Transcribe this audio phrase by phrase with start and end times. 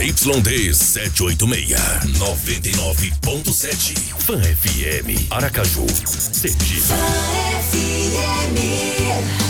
[0.00, 1.76] ZYD 786,
[2.18, 3.94] 99.7.
[4.18, 5.86] Fan FM, Aracaju,
[6.32, 6.80] Sergipe.
[6.80, 6.96] Fã
[7.70, 9.49] FM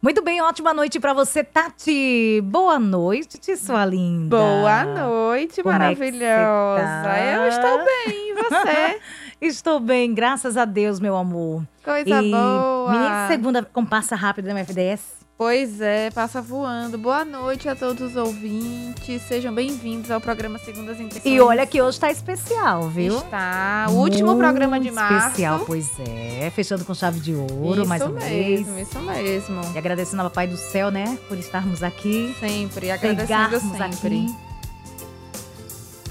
[0.00, 2.40] Muito bem, ótima noite pra você, Tati.
[2.44, 4.36] Boa noite, sua linda.
[4.36, 6.84] Boa noite, Como é maravilhosa.
[7.02, 7.18] tá?
[7.20, 9.00] Eu estou bem, e você?
[9.40, 11.62] Estou bem, graças a Deus, meu amor.
[11.84, 12.90] Coisa e, boa.
[12.90, 15.17] Menina, segunda compassa rápida no FDS.
[15.38, 16.98] Pois é, passa voando.
[16.98, 19.22] Boa noite a todos os ouvintes.
[19.22, 21.24] Sejam bem-vindos ao programa Segundas Intenções.
[21.24, 23.18] E olha que hoje tá especial, viu?
[23.18, 25.28] Está o último programa de Muito março.
[25.28, 26.50] especial, pois é.
[26.50, 28.66] Fechando com chave de ouro, isso mais uma vez.
[28.66, 29.60] mesmo, isso mesmo.
[29.76, 32.34] E agradecendo ao Papai do Céu, né, por estarmos aqui.
[32.40, 33.84] Sempre, agradecendo sempre.
[33.84, 34.47] aqui.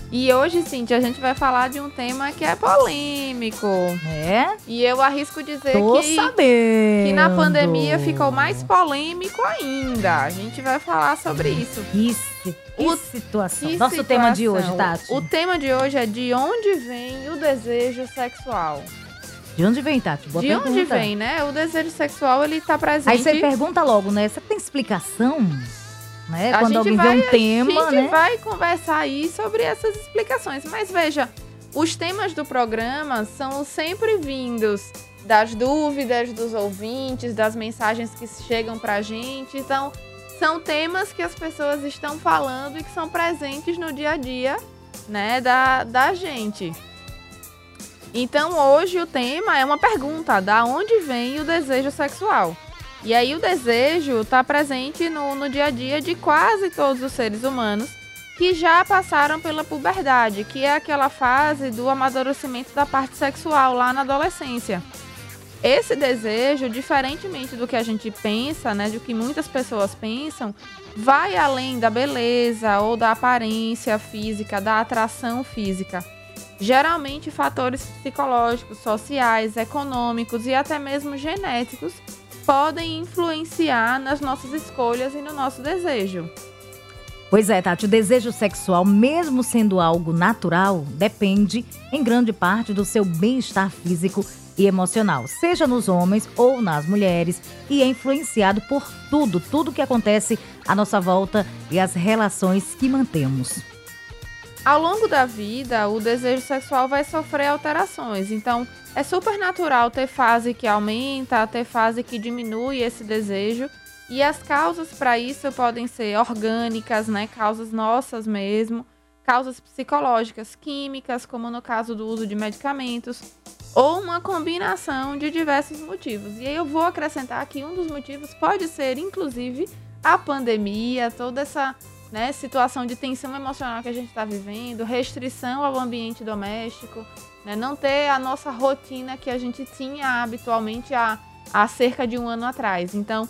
[0.09, 3.67] E hoje, Cintia, a gente vai falar de um tema que é polêmico.
[4.07, 4.55] É?
[4.65, 7.07] E eu arrisco dizer Tô que sabendo.
[7.07, 10.23] que na pandemia ficou mais polêmico ainda.
[10.23, 11.83] A gente vai falar sobre isso.
[11.91, 13.69] Si- que O- situação.
[13.69, 14.97] Que Nosso tema de hoje, situação.
[14.97, 15.13] Tati.
[15.13, 18.81] O tema de hoje é de onde vem o desejo sexual.
[19.57, 20.29] De onde vem, Tati?
[20.29, 20.69] Boa de pergunta.
[20.69, 21.43] onde vem, né?
[21.43, 23.09] O desejo sexual, ele tá presente.
[23.11, 24.29] Aí você pergunta logo, né?
[24.29, 25.39] Você tem explicação?
[26.29, 26.51] Né?
[26.53, 28.07] A Quando gente alguém vai- vê um tema, A gente né?
[28.09, 30.65] vai conversar aí sobre essas explicações.
[30.65, 31.29] Mas veja,
[31.73, 34.81] os temas do programa são sempre vindos
[35.25, 39.57] das dúvidas dos ouvintes, das mensagens que chegam pra gente.
[39.57, 39.91] Então,
[40.39, 44.57] são temas que as pessoas estão falando e que são presentes no dia a dia,
[45.07, 46.71] né, da, da gente.
[48.13, 52.55] Então, hoje o tema é uma pergunta: da onde vem o desejo sexual?
[53.07, 57.13] E aí o desejo está presente no, no dia a dia de quase todos os
[57.13, 57.89] seres humanos
[58.37, 63.93] que já passaram pela puberdade, que é aquela fase do amadurecimento da parte sexual lá
[63.93, 64.83] na adolescência.
[65.63, 70.53] Esse desejo, diferentemente do que a gente pensa, né, do que muitas pessoas pensam,
[70.97, 76.03] vai além da beleza ou da aparência física, da atração física.
[76.59, 81.93] Geralmente, fatores psicológicos, sociais, econômicos e até mesmo genéticos
[82.47, 86.29] podem influenciar nas nossas escolhas e no nosso desejo.
[87.29, 92.85] Pois é, Tati, o desejo sexual, mesmo sendo algo natural, depende, em grande parte, do
[92.85, 94.25] seu bem-estar físico
[94.57, 99.81] e emocional, seja nos homens ou nas mulheres, e é influenciado por tudo, tudo que
[99.81, 103.59] acontece à nossa volta e as relações que mantemos.
[104.63, 108.31] Ao longo da vida, o desejo sexual vai sofrer alterações.
[108.31, 113.69] Então, é super natural ter fase que aumenta, ter fase que diminui esse desejo.
[114.09, 117.27] E as causas para isso podem ser orgânicas, né?
[117.27, 118.83] Causas nossas mesmo,
[119.23, 123.21] causas psicológicas, químicas, como no caso do uso de medicamentos,
[123.75, 126.35] ou uma combinação de diversos motivos.
[126.39, 129.69] E aí eu vou acrescentar que um dos motivos pode ser, inclusive,
[130.03, 131.75] a pandemia, toda essa
[132.11, 137.05] né, situação de tensão emocional que a gente está vivendo, restrição ao ambiente doméstico,
[137.47, 141.17] né, não ter a nossa rotina que a gente tinha habitualmente há,
[141.53, 142.93] há cerca de um ano atrás.
[142.93, 143.27] Então,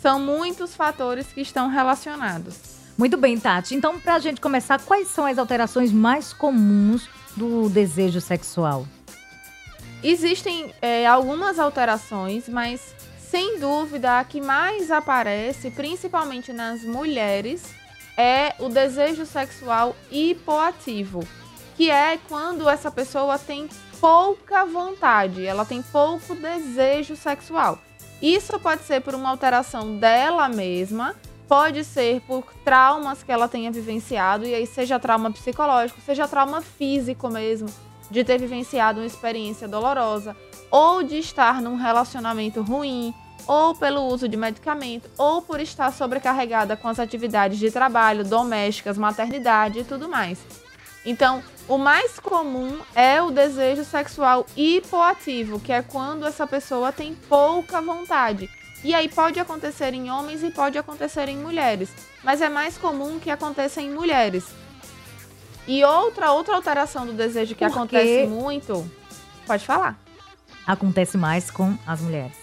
[0.00, 2.56] são muitos fatores que estão relacionados.
[2.96, 3.74] Muito bem, Tati.
[3.74, 8.86] Então, pra gente começar, quais são as alterações mais comuns do desejo sexual?
[10.00, 17.64] Existem é, algumas alterações, mas sem dúvida a que mais aparece, principalmente nas mulheres,
[18.16, 21.26] é o desejo sexual hipoativo,
[21.76, 23.68] que é quando essa pessoa tem
[24.00, 27.78] pouca vontade, ela tem pouco desejo sexual.
[28.20, 31.14] Isso pode ser por uma alteração dela mesma,
[31.46, 36.62] pode ser por traumas que ela tenha vivenciado, e aí seja trauma psicológico, seja trauma
[36.62, 37.68] físico mesmo,
[38.10, 40.34] de ter vivenciado uma experiência dolorosa,
[40.70, 43.14] ou de estar num relacionamento ruim,
[43.46, 48.96] ou pelo uso de medicamento, ou por estar sobrecarregada com as atividades de trabalho, domésticas,
[48.96, 50.38] maternidade e tudo mais.
[51.06, 57.14] Então, o mais comum é o desejo sexual hipoativo, que é quando essa pessoa tem
[57.14, 58.50] pouca vontade.
[58.84, 61.88] E aí pode acontecer em homens e pode acontecer em mulheres,
[62.22, 64.44] mas é mais comum que aconteça em mulheres.
[65.66, 67.76] E outra outra alteração do desejo que Por quê?
[67.78, 68.88] acontece muito
[69.46, 69.98] Pode falar.
[70.66, 72.36] Acontece mais com as mulheres.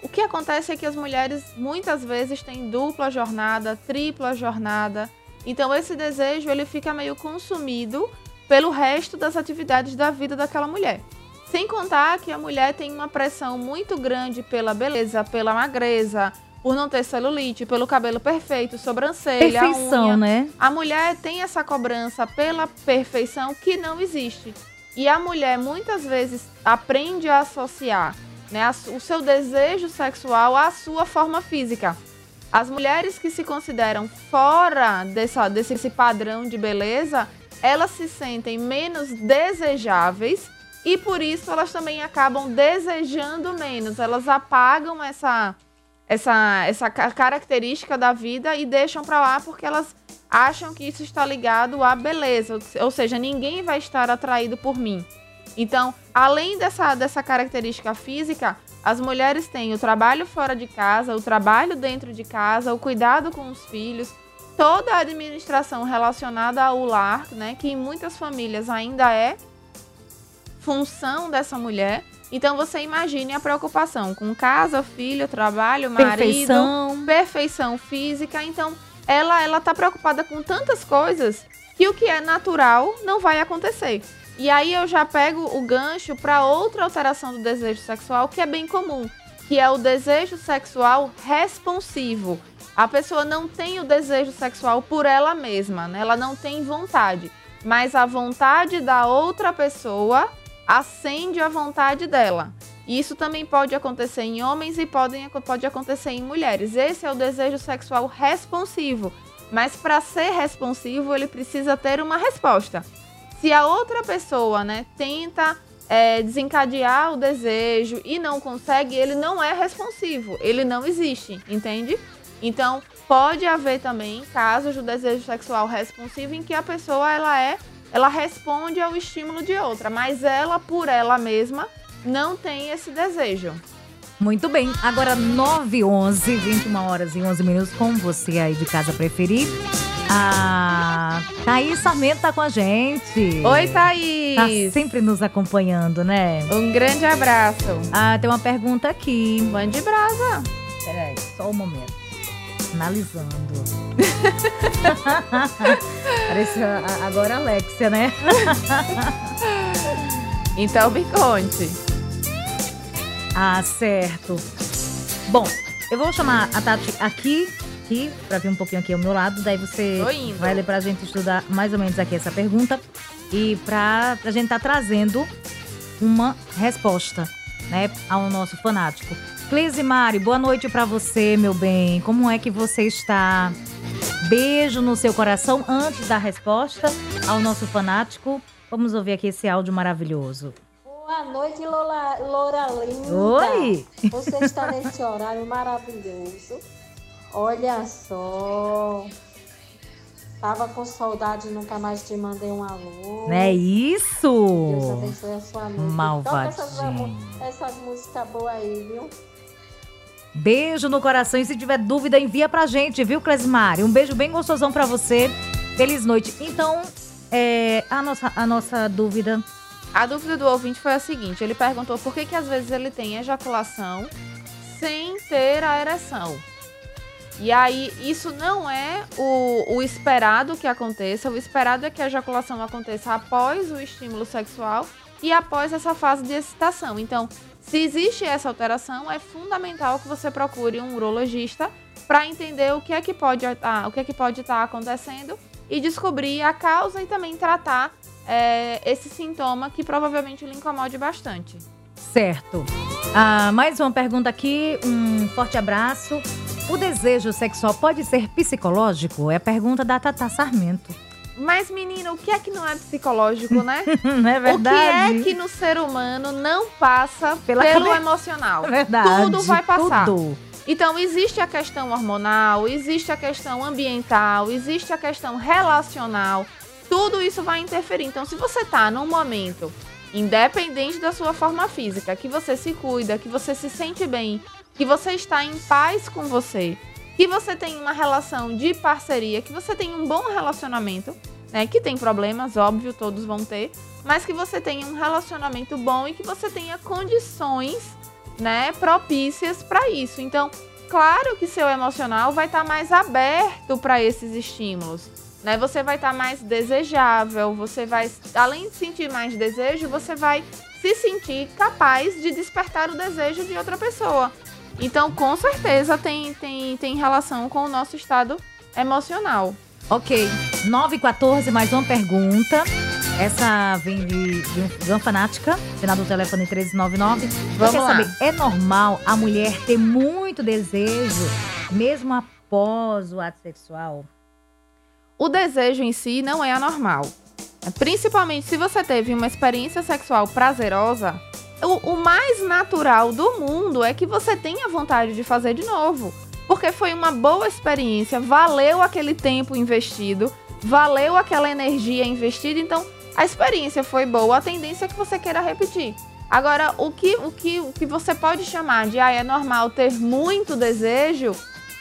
[0.00, 5.10] O que acontece é que as mulheres muitas vezes têm dupla jornada, tripla jornada.
[5.46, 8.10] Então esse desejo ele fica meio consumido
[8.48, 11.00] pelo resto das atividades da vida daquela mulher.
[11.50, 16.32] Sem contar que a mulher tem uma pressão muito grande pela beleza, pela magreza,
[16.62, 20.16] por não ter celulite, pelo cabelo perfeito, sobrancelha, Perfeição, unha.
[20.16, 20.50] né?
[20.58, 24.52] A mulher tem essa cobrança pela perfeição que não existe.
[24.96, 28.16] E a mulher muitas vezes aprende a associar
[28.50, 31.96] né, o seu desejo sexual à sua forma física.
[32.52, 37.28] As mulheres que se consideram fora dessa, desse padrão de beleza,
[37.62, 40.48] elas se sentem menos desejáveis
[40.84, 43.98] e por isso elas também acabam desejando menos.
[43.98, 45.54] Elas apagam essa,
[46.08, 49.94] essa, essa ca- característica da vida e deixam pra lá porque elas
[50.30, 55.04] acham que isso está ligado à beleza, ou seja, ninguém vai estar atraído por mim.
[55.56, 61.20] Então, além dessa, dessa característica física, as mulheres têm o trabalho fora de casa, o
[61.20, 64.14] trabalho dentro de casa, o cuidado com os filhos,
[64.56, 69.36] toda a administração relacionada ao lar, né, que em muitas famílias ainda é
[70.60, 72.04] função dessa mulher.
[72.30, 77.02] Então você imagine a preocupação com casa, filho, trabalho, marido, Perfeição.
[77.04, 78.40] perfeição física.
[78.44, 78.72] Então,
[79.04, 81.44] ela ela tá preocupada com tantas coisas
[81.76, 84.00] que o que é natural não vai acontecer.
[84.38, 88.46] E aí eu já pego o gancho para outra alteração do desejo sexual que é
[88.46, 89.08] bem comum,
[89.48, 92.38] que é o desejo sexual responsivo.
[92.76, 96.00] A pessoa não tem o desejo sexual por ela mesma, né?
[96.00, 97.32] Ela não tem vontade,
[97.64, 100.28] mas a vontade da outra pessoa
[100.66, 102.52] acende a vontade dela.
[102.86, 106.76] Isso também pode acontecer em homens e pode acontecer em mulheres.
[106.76, 109.10] Esse é o desejo sexual responsivo.
[109.50, 112.84] Mas para ser responsivo, ele precisa ter uma resposta.
[113.40, 115.56] Se a outra pessoa né, tenta
[115.88, 120.36] é, desencadear o desejo e não consegue, ele não é responsivo.
[120.40, 121.98] Ele não existe, entende?
[122.42, 127.58] Então, pode haver também casos do desejo sexual responsivo em que a pessoa ela é,
[127.92, 131.68] ela responde ao estímulo de outra, mas ela por ela mesma
[132.04, 133.54] não tem esse desejo.
[134.18, 134.72] Muito bem.
[134.82, 139.46] Agora 9 11 21 horas e 11 minutos com você aí de casa preferir.
[140.08, 143.42] A Thaís Sarmento tá com a gente.
[143.44, 144.72] Oi, Tá Thaís!
[144.72, 146.40] sempre nos acompanhando, né?
[146.52, 147.64] Um grande abraço.
[147.92, 149.42] Ah, tem uma pergunta aqui.
[149.50, 150.42] Mande brasa.
[150.84, 151.92] Peraí, só um momento.
[152.74, 153.34] Analisando.
[156.28, 158.12] Parece a- a- agora a Alexia, né?
[160.58, 161.68] Então me conte.
[163.34, 164.36] Ah, certo.
[165.28, 165.46] Bom,
[165.90, 167.46] eu vou chamar a Tati aqui,
[167.86, 169.42] aqui, pra vir um pouquinho aqui ao meu lado.
[169.42, 170.02] Daí você
[170.38, 172.80] vai ler pra gente estudar mais ou menos aqui essa pergunta.
[173.32, 175.26] E pra, pra gente tá trazendo
[176.00, 177.28] uma resposta,
[177.70, 179.16] né, ao nosso fanático.
[179.48, 182.00] Cleise Mari, boa noite pra você, meu bem.
[182.00, 183.52] Como é que você está?
[184.28, 186.88] Beijo no seu coração antes da resposta
[187.28, 188.42] ao nosso fanático.
[188.70, 190.52] Vamos ouvir aqui esse áudio maravilhoso.
[190.84, 193.14] Boa noite, Lola, Loura linda.
[193.14, 193.86] Oi!
[194.10, 196.58] Você está nesse horário maravilhoso.
[197.32, 199.06] Olha só.
[200.40, 203.26] Tava com saudade, nunca mais te mandei um alô.
[203.26, 204.92] Não é Deus isso?
[204.92, 205.92] abençoe a sua noite.
[205.92, 206.54] Malvadinho.
[206.54, 209.10] Toca essas, essas músicas boas aí, viu?
[210.34, 211.40] Beijo no coração.
[211.40, 213.82] E se tiver dúvida, envia pra gente, viu, Clesmari?
[213.82, 215.30] Um beijo bem gostosão pra você.
[215.76, 216.34] Feliz noite.
[216.40, 216.82] Então,
[217.30, 219.42] é, a, nossa, a nossa dúvida.
[219.94, 222.90] A dúvida do ouvinte foi a seguinte: ele perguntou por que, que às vezes ele
[222.90, 224.06] tem ejaculação
[224.78, 226.38] sem ter a ereção.
[227.38, 231.30] E aí, isso não é o, o esperado que aconteça.
[231.30, 234.86] O esperado é que a ejaculação aconteça após o estímulo sexual
[235.22, 236.98] e após essa fase de excitação.
[236.98, 237.28] Então,
[237.60, 241.70] se existe essa alteração, é fundamental que você procure um urologista
[242.06, 245.38] para entender o que é que pode estar, o que é que estar acontecendo
[245.68, 247.92] e descobrir a causa e também tratar
[248.26, 251.58] é, esse sintoma que provavelmente lhe incomode bastante.
[251.94, 252.64] Certo.
[253.14, 254.78] Ah, mais uma pergunta aqui.
[254.84, 256.20] Um forte abraço.
[256.68, 259.30] O desejo sexual pode ser psicológico?
[259.30, 260.94] É a pergunta da Tata Sarmento.
[261.36, 263.84] Mas, menina, o que é que não é psicológico, né?
[264.02, 265.18] Não é verdade?
[265.18, 268.64] O que é que no ser humano não passa Pela pelo cabe- emocional?
[268.66, 269.24] É verdade.
[269.24, 270.06] Tudo vai passar.
[270.06, 270.36] Tudo.
[270.66, 276.46] Então, existe a questão hormonal, existe a questão ambiental, existe a questão relacional.
[276.88, 278.04] Tudo isso vai interferir.
[278.06, 279.70] Então, se você tá num momento,
[280.14, 284.42] independente da sua forma física, que você se cuida, que você se sente bem,
[284.76, 286.76] que você está em paz com você,
[287.16, 291.16] que você tem uma relação de parceria, que você tem um bom relacionamento,
[291.50, 291.66] né?
[291.66, 293.70] Que tem problemas, óbvio, todos vão ter.
[294.04, 297.82] mas que você tenha um relacionamento bom e que você tenha condições,
[298.38, 300.20] né, propícias para isso.
[300.20, 300.48] Então,
[300.88, 305.10] claro que seu emocional vai estar tá mais aberto para esses estímulos.
[305.42, 305.58] Né?
[305.58, 310.44] Você vai estar tá mais desejável, você vai, além de sentir mais desejo, você vai
[310.80, 314.30] se sentir capaz de despertar o desejo de outra pessoa.
[314.80, 318.36] Então, com certeza, tem, tem, tem relação com o nosso estado
[318.76, 319.54] emocional.
[319.88, 320.28] Ok.
[320.66, 322.64] 9 e 14, mais uma pergunta.
[323.18, 327.26] Essa vem de, de uma fanática, final do telefone 1399.
[327.56, 331.24] Vamos quer saber, é normal a mulher ter muito desejo,
[331.70, 334.04] mesmo após o ato sexual?
[335.16, 337.10] O desejo em si não é anormal.
[337.78, 341.18] Principalmente se você teve uma experiência sexual prazerosa,
[341.62, 346.12] o, o mais natural do mundo é que você tenha vontade de fazer de novo.
[346.46, 350.32] Porque foi uma boa experiência, valeu aquele tempo investido,
[350.62, 352.86] valeu aquela energia investida, então
[353.16, 355.94] a experiência foi boa, a tendência é que você queira repetir.
[356.30, 359.92] Agora, o que, o que, o que você pode chamar de ah, é normal ter
[359.92, 361.32] muito desejo,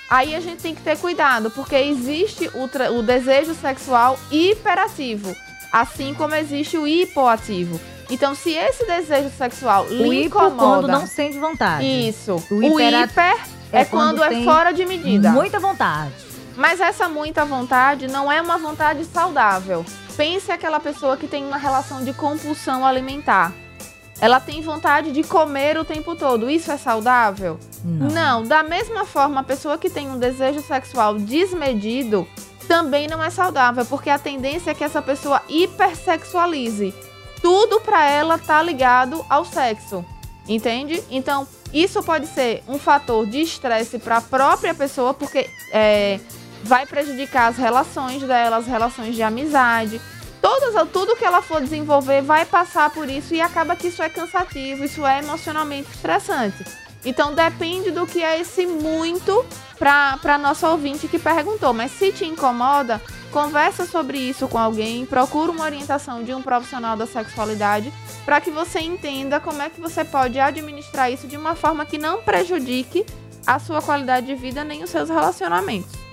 [0.10, 2.63] aí a gente tem que ter cuidado, porque existe o,
[2.98, 5.36] o desejo sexual hiperativo,
[5.72, 7.79] assim como existe o hipoativo.
[8.09, 11.83] Então, se esse desejo sexual o lhe incomoda, quando não sente vontade.
[11.85, 13.38] isso, O o, hipera- hiper
[13.71, 15.31] é, quando, é tem fora de medida.
[15.31, 16.12] Muita vontade.
[16.55, 19.83] Mas essa muita vontade não é uma vontade saudável.
[20.15, 23.51] Pense aquela pessoa que tem uma relação de compulsão alimentar.
[24.21, 26.50] Ela tem vontade de comer o tempo todo.
[26.50, 27.59] Isso é saudável?
[27.83, 28.43] Não.
[28.43, 32.25] Da mesma forma, a pessoa que tem um desejo sexual desmedido
[32.65, 36.93] também não é saudável, porque a tendência é que essa pessoa hipersexualize.
[37.45, 40.03] Tudo pra ela tá ligado ao sexo.
[40.47, 41.03] Entende?
[41.11, 46.19] Então, isso pode ser um fator de estresse para a própria pessoa, porque é,
[46.63, 50.01] vai prejudicar as relações dela, as relações de amizade.
[50.41, 54.09] Todas, tudo que ela for desenvolver vai passar por isso e acaba que isso é
[54.09, 56.65] cansativo, isso é emocionalmente estressante.
[57.05, 59.45] Então depende do que é esse muito
[59.77, 61.71] para nossa ouvinte que perguntou.
[61.75, 62.99] Mas se te incomoda,
[63.32, 67.91] conversa sobre isso com alguém, procura uma orientação de um profissional da sexualidade
[68.24, 71.98] para que você entenda como é que você pode administrar isso de uma forma que
[71.98, 73.05] não prejudique
[73.46, 76.04] a sua qualidade de vida nem os seus relacionamentos.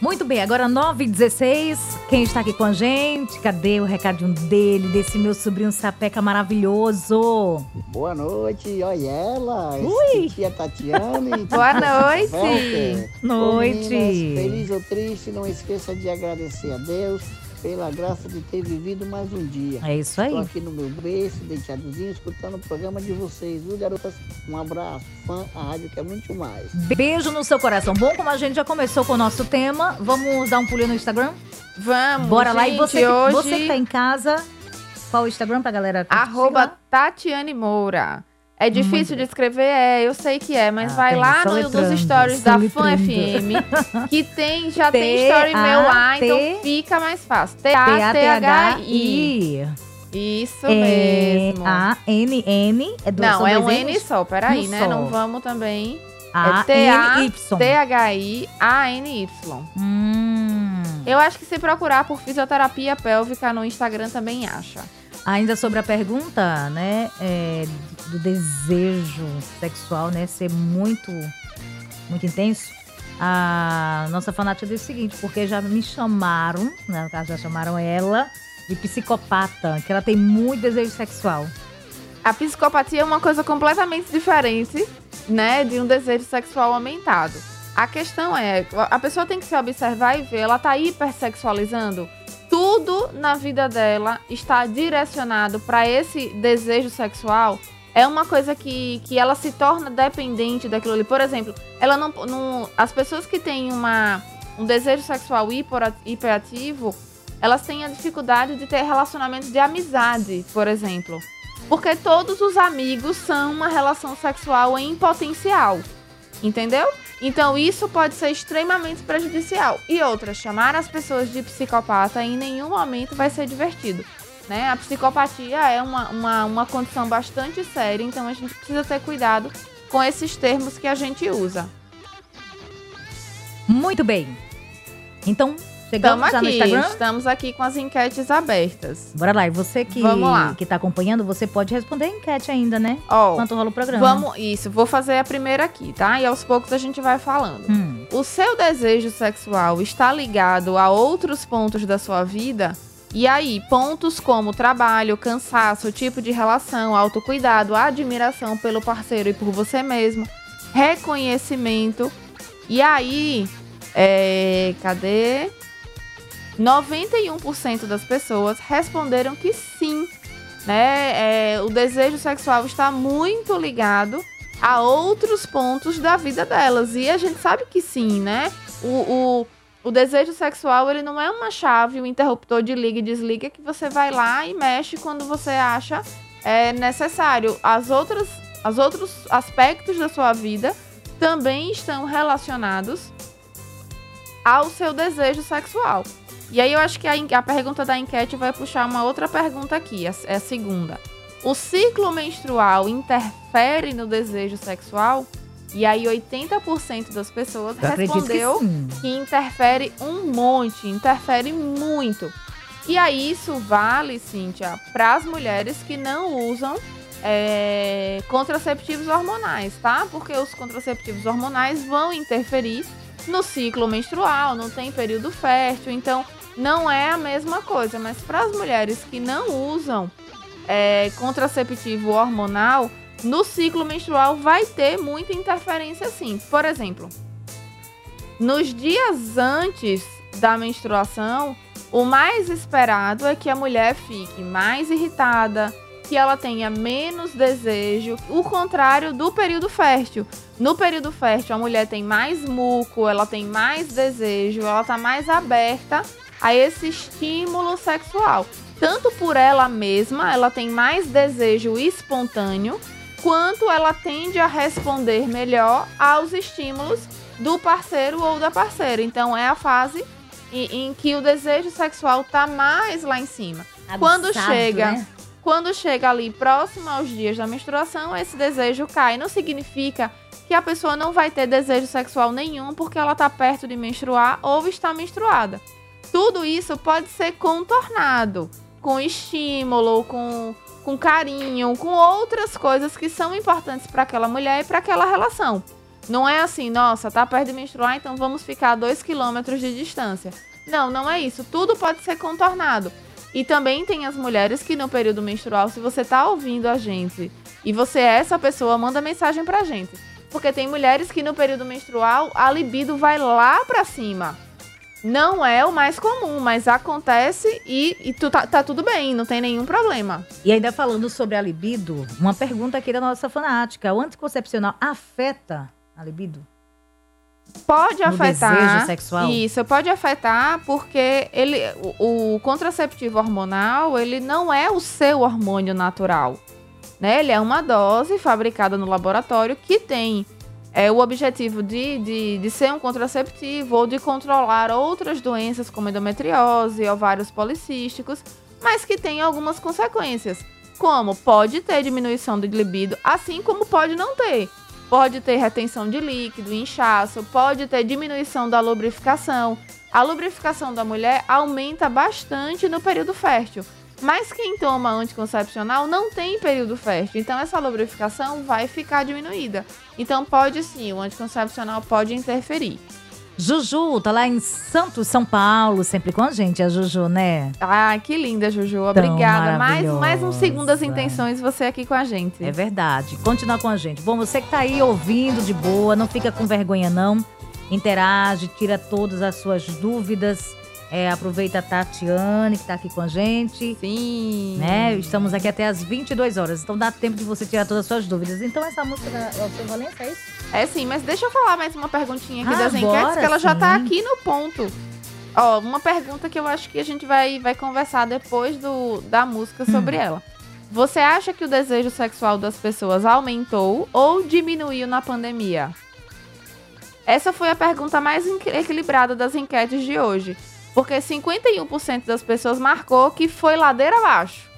[0.00, 1.78] Muito bem, agora 9 h 16
[2.08, 3.40] Quem está aqui com a gente?
[3.40, 7.66] Cadê o recadinho dele, desse meu sobrinho sapeca maravilhoso?
[7.88, 10.28] Boa noite, olha ela, Ui.
[10.28, 11.44] tia Tatiane.
[11.50, 12.30] Boa noite.
[12.30, 13.10] Walter.
[13.24, 13.88] Ô, Noite.
[13.88, 17.22] meninas, feliz ou triste, não esqueça de agradecer a Deus
[17.62, 19.80] pela graça de ter vivido mais um dia.
[19.84, 20.44] É isso Estou aí.
[20.44, 24.14] aqui no meu berço, deitadozinho, escutando o programa de vocês, viu, garotas?
[24.48, 26.72] Um abraço, fã, a rádio quer muito mais.
[26.74, 27.94] Beijo no seu coração.
[27.94, 30.94] Bom, como a gente já começou com o nosso tema, vamos dar um pulinho no
[30.94, 31.32] Instagram?
[31.78, 32.66] Vamos, Bora lá.
[32.66, 33.32] E gente, você, que- hoje...
[33.34, 34.44] você que tá em casa,
[35.10, 36.06] qual o Instagram pra galera?
[36.10, 36.72] Arroba?
[36.90, 38.24] Tatiane Moura.
[38.60, 39.62] É difícil de escrever?
[39.62, 42.68] É, eu sei que é, mas Ah, vai tem, lá no, nos stories da Fã
[42.68, 43.04] soletrando.
[43.04, 43.50] FM,
[44.10, 47.56] que tem, já tem T, story A, meu lá, então fica mais fácil.
[48.48, 49.68] T-A-T-H-I.
[50.12, 51.64] Isso mesmo.
[51.66, 52.96] A-N-N.
[53.04, 54.86] É do, Não, é um N só, peraí, né?
[54.88, 56.00] Não vamos também.
[56.32, 57.30] A-N-Y.
[57.58, 59.28] T-H-I-A-N-Y.
[59.76, 60.82] Hum.
[61.06, 64.80] Eu acho que se procurar por fisioterapia pélvica no Instagram também acha.
[65.28, 67.66] Ainda sobre a pergunta, né, é,
[68.06, 69.26] do desejo
[69.60, 71.12] sexual, né, ser muito,
[72.08, 72.72] muito intenso,
[73.20, 77.78] a nossa fanática disse o seguinte, porque já me chamaram, né, no caso já chamaram
[77.78, 78.26] ela,
[78.70, 81.46] de psicopata, que ela tem muito desejo sexual.
[82.24, 84.88] A psicopatia é uma coisa completamente diferente,
[85.28, 87.34] né, de um desejo sexual aumentado.
[87.76, 92.08] A questão é, a pessoa tem que se observar e ver, ela tá hipersexualizando.
[92.60, 97.56] Tudo na vida dela está direcionado para esse desejo sexual.
[97.94, 101.04] É uma coisa que, que ela se torna dependente daquilo ali.
[101.04, 104.20] Por exemplo, ela não, não as pessoas que têm uma,
[104.58, 106.92] um desejo sexual hiper- hiperativo,
[107.40, 111.16] elas têm a dificuldade de ter relacionamentos de amizade, por exemplo.
[111.68, 115.78] Porque todos os amigos são uma relação sexual em potencial.
[116.42, 116.88] Entendeu?
[117.20, 119.80] Então isso pode ser extremamente prejudicial.
[119.88, 124.04] E outra, chamar as pessoas de psicopata em nenhum momento vai ser divertido.
[124.48, 124.68] Né?
[124.70, 129.52] A psicopatia é uma, uma, uma condição bastante séria, então a gente precisa ter cuidado
[129.90, 131.68] com esses termos que a gente usa.
[133.68, 134.36] Muito bem.
[135.26, 135.54] Então,
[135.90, 136.88] chegamos Estamos no aqui, Instagram?
[136.90, 139.12] estamos aqui com as enquetes abertas.
[139.14, 140.54] Bora lá, e você que, Vamos lá.
[140.56, 142.98] que tá acompanhando, você pode responder a enquete ainda, né?
[143.08, 144.06] Ó, Enquanto rola o programa.
[144.06, 146.20] vamos, isso, vou fazer a primeira aqui, tá?
[146.20, 147.64] E aos poucos a gente vai falando.
[147.70, 148.06] Hum.
[148.12, 152.76] o seu desejo sexual está ligado a outros pontos da sua vida,
[153.14, 159.50] E aí, pontos como trabalho, cansaço, tipo de relação, autocuidado, admiração pelo parceiro e por
[159.50, 160.28] você mesmo,
[160.74, 162.12] reconhecimento.
[162.68, 163.48] E aí,
[163.94, 165.50] é, cadê?
[166.58, 170.06] 91% das pessoas responderam que sim,
[170.66, 171.54] né?
[171.54, 174.22] É, o desejo sexual está muito ligado
[174.60, 176.96] a outros pontos da vida delas.
[176.96, 178.52] E a gente sabe que sim, né?
[178.82, 179.46] O, o,
[179.84, 183.62] o desejo sexual, ele não é uma chave, um interruptor de liga e desliga que
[183.62, 186.02] você vai lá e mexe quando você acha
[186.44, 187.56] é, necessário.
[187.62, 188.28] As outras,
[188.64, 190.74] as outros aspectos da sua vida
[191.20, 193.12] também estão relacionados
[194.44, 196.02] ao seu desejo sexual.
[196.50, 199.76] E aí eu acho que a, a pergunta da enquete vai puxar uma outra pergunta
[199.76, 200.98] aqui, é a segunda.
[201.42, 205.26] O ciclo menstrual interfere no desejo sexual?
[205.74, 212.32] E aí 80% das pessoas Eu respondeu que que interfere um monte, interfere muito.
[212.86, 216.74] E aí isso vale, Cíntia, para as mulheres que não usam
[217.22, 220.06] é, contraceptivos hormonais, tá?
[220.10, 222.86] Porque os contraceptivos hormonais vão interferir
[223.26, 226.24] no ciclo menstrual, não tem período fértil, então
[226.58, 227.98] não é a mesma coisa.
[227.98, 230.10] Mas para as mulheres que não usam
[230.66, 232.90] é, contraceptivo hormonal,
[233.22, 236.38] no ciclo menstrual vai ter muita interferência sim.
[236.50, 237.08] Por exemplo,
[238.38, 240.04] nos dias antes
[240.36, 241.56] da menstruação,
[241.90, 245.74] o mais esperado é que a mulher fique mais irritada,
[246.08, 250.26] que ela tenha menos desejo, o contrário do período fértil.
[250.58, 255.28] No período fértil, a mulher tem mais muco, ela tem mais desejo, ela tá mais
[255.28, 256.02] aberta
[256.40, 258.46] a esse estímulo sexual.
[258.78, 262.80] Tanto por ela mesma, ela tem mais desejo espontâneo,
[263.22, 267.00] quanto ela tende a responder melhor aos estímulos
[267.38, 269.02] do parceiro ou da parceira.
[269.02, 270.04] Então é a fase
[270.52, 273.66] em, em que o desejo sexual tá mais lá em cima.
[273.98, 275.06] Quando Aguçado, chega, né?
[275.42, 279.16] quando chega ali próximo aos dias da menstruação, esse desejo cai.
[279.16, 280.10] Não significa
[280.46, 284.38] que a pessoa não vai ter desejo sexual nenhum porque ela tá perto de menstruar
[284.42, 285.60] ou está menstruada.
[286.12, 293.34] Tudo isso pode ser contornado com estímulo, com, com carinho, com outras coisas que são
[293.34, 295.62] importantes para aquela mulher e para aquela relação.
[296.08, 299.76] Não é assim, nossa, tá perto de menstruar, então vamos ficar a dois quilômetros de
[299.76, 300.32] distância.
[300.66, 301.44] Não, não é isso.
[301.44, 302.90] Tudo pode ser contornado.
[303.34, 307.30] E também tem as mulheres que no período menstrual, se você tá ouvindo a gente
[307.64, 309.92] e você é essa pessoa, manda mensagem pra gente.
[310.30, 314.47] Porque tem mulheres que no período menstrual a libido vai lá pra cima.
[315.02, 319.24] Não é o mais comum, mas acontece e, e tu tá, tá tudo bem, não
[319.24, 320.26] tem nenhum problema.
[320.44, 323.92] E ainda falando sobre a libido, uma pergunta aqui da nossa fanática.
[323.94, 326.44] O anticoncepcional afeta a libido?
[327.66, 328.54] Pode No afetar.
[328.54, 329.28] desejo sexual?
[329.30, 331.58] Isso, pode afetar porque ele,
[331.98, 336.38] o, o contraceptivo hormonal, ele não é o seu hormônio natural.
[337.00, 337.20] Né?
[337.20, 340.26] Ele é uma dose fabricada no laboratório que tem
[340.72, 345.88] é, o objetivo de, de, de ser um contraceptivo ou de controlar outras doenças como
[345.88, 348.22] endometriose, ovários policísticos,
[348.62, 350.44] mas que tem algumas consequências.
[350.78, 354.48] Como pode ter diminuição de libido, assim como pode não ter.
[354.88, 359.58] Pode ter retenção de líquido, inchaço, pode ter diminuição da lubrificação.
[359.92, 363.64] A lubrificação da mulher aumenta bastante no período fértil.
[364.00, 369.66] Mas quem toma anticoncepcional não tem período fértil, então essa lubrificação vai ficar diminuída.
[369.98, 372.78] Então pode sim, o anticoncepcional pode interferir.
[373.40, 377.52] Juju, tá lá em Santos, São Paulo, sempre com a gente, a Juju, né?
[377.60, 378.82] Ah, que linda, Juju.
[378.82, 379.56] Obrigada.
[379.56, 380.86] Mais, mais um segundo das maravilhosa.
[380.86, 382.42] intenções você aqui com a gente.
[382.42, 383.16] É verdade.
[383.18, 384.02] Continua com a gente.
[384.02, 387.24] Bom, você que tá aí ouvindo de boa, não fica com vergonha não.
[387.70, 390.56] Interage, tira todas as suas dúvidas.
[390.90, 393.76] É, aproveita a Tatiane, que tá aqui com a gente.
[393.78, 394.56] Sim.
[394.58, 394.94] Né?
[394.96, 398.06] Estamos aqui até as 22 horas, então dá tempo de você tirar todas as suas
[398.06, 398.40] dúvidas.
[398.40, 400.20] Então essa música da Alceu Valença é isso?
[400.50, 403.38] É sim, mas deixa eu falar mais uma perguntinha aqui Ah, das enquetes, que ela
[403.38, 403.84] já tá sim.
[403.84, 404.66] aqui no ponto.
[405.36, 409.26] Ó, uma pergunta que eu acho que a gente vai, vai conversar depois do, da
[409.26, 410.00] música sobre Hum.
[410.00, 410.22] ela.
[410.72, 415.70] Você acha que o desejo sexual das pessoas aumentou ou diminuiu na pandemia?
[417.06, 420.36] Essa foi a pergunta mais equi- equilibrada das enquetes de hoje.
[420.78, 424.48] Porque 51% das pessoas marcou que foi ladeira abaixo.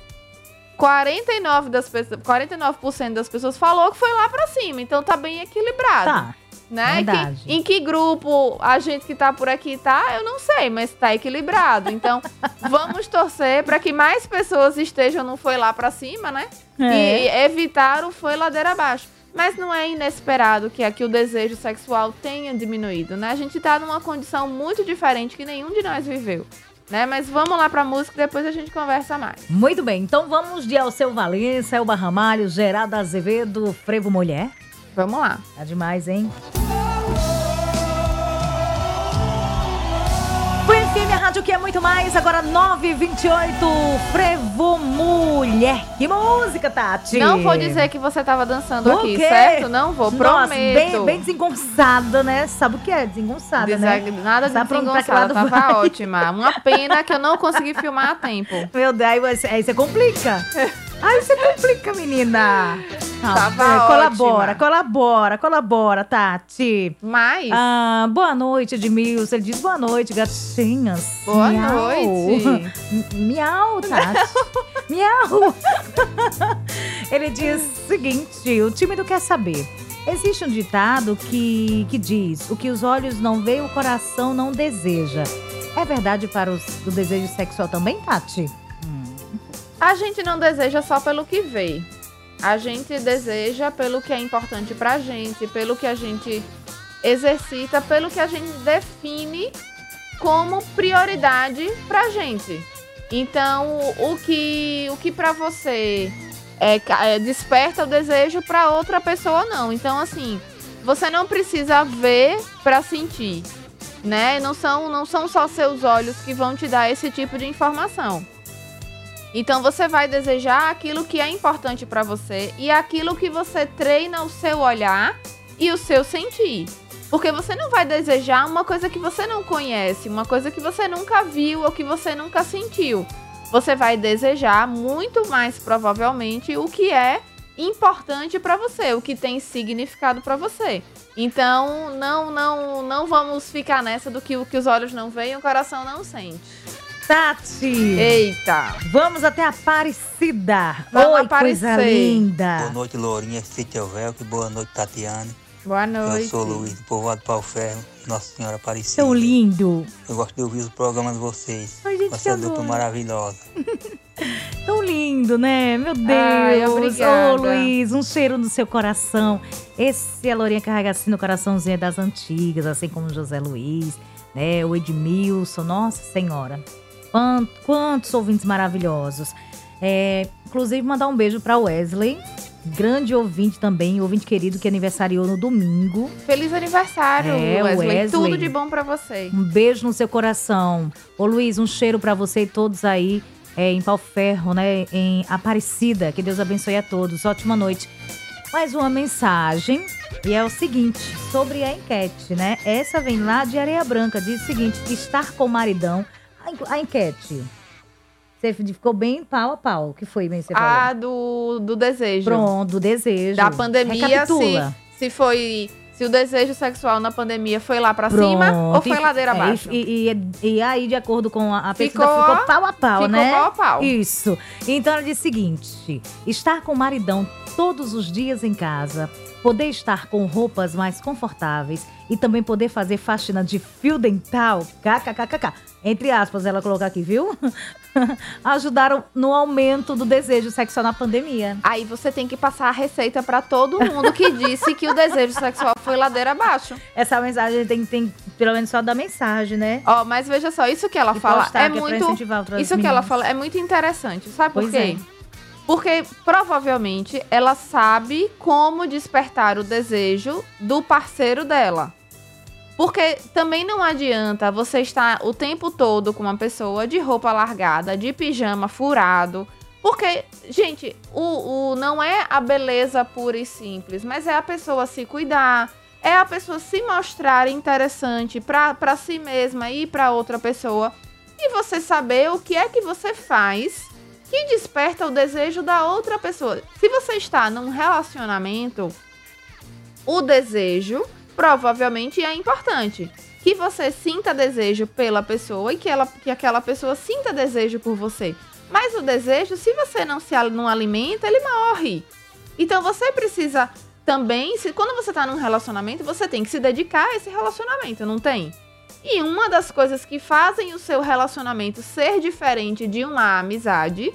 [0.78, 4.80] 49%, das pessoas, 49 das pessoas falou que foi lá pra cima.
[4.80, 6.35] Então tá bem equilibrado Tá.
[6.70, 7.04] né?
[7.04, 10.90] Que- em que grupo a gente que tá por aqui tá, eu não sei, mas
[10.92, 11.90] tá equilibrado.
[11.90, 12.22] Então,
[12.68, 16.48] vamos torcer para que mais pessoas estejam no foi lá pra cima, né?
[16.78, 17.24] É.
[17.24, 19.06] E evitar o foi ladeira abaixo.
[19.34, 23.30] Mas não é inesperado que aqui o desejo sexual tenha diminuído, né?
[23.30, 26.44] A gente tá numa condição muito diferente que nenhum de nós viveu.
[26.90, 27.06] né?
[27.06, 29.48] Mas vamos lá pra música e depois a gente conversa mais.
[29.48, 34.50] Muito bem, então vamos de Alceu Valença, Elba Ramalho, Geraldo Azevedo, Frevo Mulher.
[34.96, 35.38] Vamos lá.
[35.56, 36.28] Tá demais, hein?
[40.92, 43.29] FM, a rádio que é muito mais, agora 9h28,
[44.11, 45.85] Frevo Mulher.
[45.96, 47.16] Que música, Tati?
[47.16, 49.68] Não vou dizer que você tava dançando aqui, certo?
[49.68, 50.74] Não vou, Nossa, prometo.
[50.74, 52.48] bem, bem desengonçada, né?
[52.48, 54.00] Sabe o que é desengonçada, né?
[54.22, 55.72] Nada de que desengonçada, tava vai?
[55.74, 56.31] ótima.
[56.31, 58.68] Uma pena que eu não consegui filmar a tempo.
[58.74, 60.44] Meu Deus, aí você complica.
[61.02, 62.76] Aí você complica, menina.
[63.22, 66.96] Não, Tava é, colabora, colabora, colabora, Tati.
[67.02, 69.36] Mas, Ah, boa noite, Edmilson.
[69.36, 71.06] Ele diz boa noite, gatinhas.
[71.26, 71.72] boa Miau.
[71.74, 72.72] noite.
[73.14, 74.32] Miau, Tati.
[74.88, 75.54] Miau.
[77.10, 79.66] Ele diz o seguinte: o time do quer saber.
[80.06, 84.50] Existe um ditado que, que diz: o que os olhos não veem, o coração não
[84.50, 85.24] deseja.
[85.76, 88.46] É verdade para os do desejo sexual também, Tati?
[89.80, 91.82] A gente não deseja só pelo que vê.
[92.42, 96.42] A gente deseja pelo que é importante pra gente, pelo que a gente
[97.02, 99.50] exercita, pelo que a gente define
[100.18, 102.62] como prioridade pra gente.
[103.10, 106.12] Então, o que o que para você
[106.60, 106.80] é,
[107.14, 109.72] é, desperta o desejo pra outra pessoa não.
[109.72, 110.40] Então, assim,
[110.84, 113.42] você não precisa ver pra sentir,
[114.04, 114.38] né?
[114.40, 118.24] Não são não são só seus olhos que vão te dar esse tipo de informação.
[119.32, 124.22] Então você vai desejar aquilo que é importante pra você e aquilo que você treina
[124.22, 125.18] o seu olhar
[125.58, 126.66] e o seu sentir.
[127.08, 130.86] Porque você não vai desejar uma coisa que você não conhece, uma coisa que você
[130.86, 133.06] nunca viu ou que você nunca sentiu.
[133.50, 137.20] Você vai desejar muito mais provavelmente o que é
[137.58, 140.82] importante pra você, o que tem significado pra você.
[141.16, 145.36] Então, não não não vamos ficar nessa do que o que os olhos não veem,
[145.36, 146.40] o coração não sente.
[147.10, 147.66] Tati!
[147.66, 148.76] Eita.
[148.92, 150.86] Vamos até Aparecida.
[150.92, 151.92] Vamos Oi, coisa aparecer.
[151.92, 152.58] linda.
[152.58, 153.42] Boa noite, Lourinha,
[153.92, 154.24] Velco.
[154.26, 155.34] Boa noite, Tatiane.
[155.64, 156.22] Boa noite.
[156.22, 158.94] Eu sou o Luiz, do povoado Pau Ferro, Nossa Senhora Aparecida.
[158.94, 159.84] Seu lindo.
[160.08, 161.80] Eu gosto de ouvir os programas de vocês.
[161.84, 163.38] Ai, gente, essa que dupla maravilhosa.
[164.64, 165.78] Tão lindo, né?
[165.78, 166.08] Meu Deus.
[166.10, 167.32] Ai, obrigada.
[167.32, 169.40] Ô, Luiz, um cheiro no seu coração.
[169.76, 173.98] Esse a Lourinha carrega assim no coraçãozinho das antigas, assim como o José Luiz,
[174.32, 174.64] né?
[174.64, 175.64] O Edmilson.
[175.64, 176.62] Nossa Senhora.
[177.12, 179.34] Quant- Quantos ouvintes maravilhosos.
[179.82, 182.18] É, inclusive, mandar um beijo pra Wesley.
[182.76, 186.10] Grande ouvinte também, ouvinte querido que aniversariou no domingo.
[186.26, 187.88] Feliz aniversário, É, Wesley.
[187.88, 188.10] Wesley.
[188.30, 189.30] Tudo de bom pra você.
[189.32, 190.92] Um beijo no seu coração.
[191.16, 193.22] Ô Luiz, um cheiro pra você e todos aí
[193.56, 194.84] é, em Pau Ferro, né?
[194.92, 196.12] Em Aparecida.
[196.12, 197.24] Que Deus abençoe a todos.
[197.24, 197.88] Ótima noite.
[198.52, 199.86] Mais uma mensagem.
[200.26, 200.98] E é o seguinte,
[201.32, 202.58] sobre a enquete, né?
[202.66, 204.20] Essa vem lá de Areia Branca.
[204.20, 206.04] Diz o seguinte: estar com o maridão.
[206.44, 207.42] A, enqu- a enquete.
[208.40, 209.90] Você ficou bem pau a pau.
[209.90, 210.40] O que foi, bem?
[210.40, 210.68] Você falou?
[210.68, 212.24] A do, do desejo.
[212.24, 213.37] Pronto, do desejo.
[213.37, 214.74] Da pandemia, Recapitula.
[214.92, 215.70] se, se foi.
[216.00, 219.34] Se o desejo sexual na pandemia foi lá pra cima ou foi E- ladeira é,
[219.34, 219.68] abaixo?
[219.70, 220.08] E,
[220.42, 223.08] e- e aí, de acordo com a, a pesquisa, Ficou- ficou pau a pau, ficou
[223.08, 223.30] né?
[223.32, 223.82] pau a pau.
[223.82, 224.38] Isso.
[224.66, 229.10] Então ela diz o seguinte: estar com o maridão todos os dias em casa,
[229.42, 235.52] poder estar com roupas mais confortáveis e também poder fazer faxina de fio dental, kkkk.
[235.84, 237.36] Entre aspas, ela colocar aqui, viu?
[238.44, 241.57] Ajudaram no aumento do desejo sexual na pandemia.
[241.62, 245.33] Aí você tem que passar a receita pra todo mundo que disse que o desejo
[245.35, 246.74] sexual foi ladeira abaixo.
[246.94, 249.83] Essa mensagem tem, tem pelo menos só da mensagem, né?
[249.87, 252.12] Ó, mas veja só, isso que ela E fala postar, é que é muito.
[252.59, 253.07] Isso que ela meninas.
[253.07, 254.29] fala é muito interessante.
[254.31, 254.96] Sabe por Pois quê?
[254.96, 255.20] é.
[255.66, 261.92] Porque provavelmente ela sabe como despertar o desejo do parceiro dela.
[262.80, 267.94] Porque também não adianta você estar o tempo todo com uma pessoa de roupa largada,
[267.94, 269.46] de pijama furado.
[269.82, 274.86] Porque, gente, o, o não é a beleza pura e simples, mas é a pessoa
[274.86, 275.70] se cuidar,
[276.02, 280.90] é a pessoa se mostrar interessante pra si mesma e pra outra pessoa.
[281.38, 283.90] E você saber o que é que você faz
[284.30, 286.62] que desperta o desejo da outra pessoa.
[286.78, 288.88] Se você está num relacionamento,
[290.06, 291.04] o desejo
[291.40, 293.11] provavelmente é importante.
[293.42, 297.96] Que você sinta desejo pela pessoa e que, ela, que aquela pessoa sinta desejo por
[297.96, 298.37] você.
[298.70, 302.05] Mas o desejo, se você não se não alimenta, ele morre.
[302.59, 303.70] Então você precisa
[304.05, 308.05] também, se quando você está num relacionamento, você tem que se dedicar a esse relacionamento,
[308.05, 308.53] não tem?
[309.03, 314.12] E uma das coisas que fazem o seu relacionamento ser diferente de uma amizade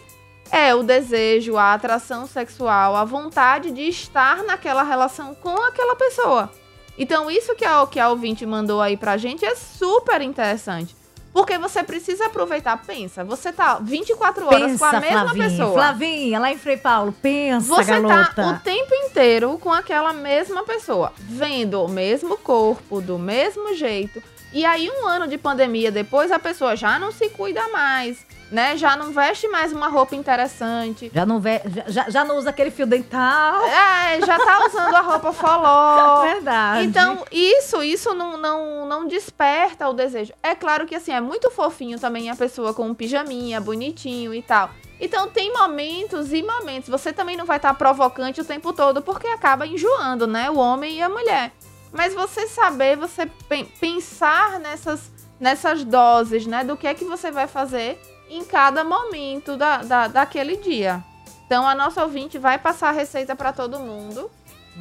[0.51, 6.51] é o desejo, a atração sexual, a vontade de estar naquela relação com aquela pessoa.
[6.97, 10.95] Então, isso que a, que a ouvinte mandou aí pra gente é super interessante.
[11.33, 12.81] Porque você precisa aproveitar.
[12.85, 15.49] Pensa, você tá 24 horas com a mesma Flavinha.
[15.49, 15.73] pessoa.
[15.73, 18.33] Flavinha, lá em Frei Paulo, pensa, Você garota.
[18.33, 24.23] tá o tempo inteiro com aquela mesma pessoa, vendo o mesmo corpo, do mesmo jeito.
[24.53, 28.77] E aí, um ano de pandemia depois, a pessoa já não se cuida mais, né?
[28.77, 31.11] Já não veste mais uma roupa interessante.
[31.13, 31.61] Já não, ve...
[31.87, 33.63] já- já, não usa aquele fio dental.
[33.65, 36.21] É, já tá usando a roupa foló.
[36.33, 36.85] Verdade.
[36.85, 40.33] Então, isso, isso não, não, não desperta o desejo.
[40.43, 44.41] É claro que assim, é muito fofinho também a pessoa com um pijaminha, bonitinho e
[44.41, 44.69] tal.
[44.99, 46.87] Então tem momentos e momentos.
[46.87, 50.49] Você também não vai estar provocante o tempo todo, porque acaba enjoando, né?
[50.49, 51.51] O homem e a mulher.
[51.91, 56.63] Mas você saber, você pen- pensar nessas, nessas doses, né?
[56.63, 57.99] Do que é que você vai fazer
[58.29, 61.03] em cada momento da, da, daquele dia.
[61.45, 64.29] Então a nossa ouvinte vai passar a receita para todo mundo.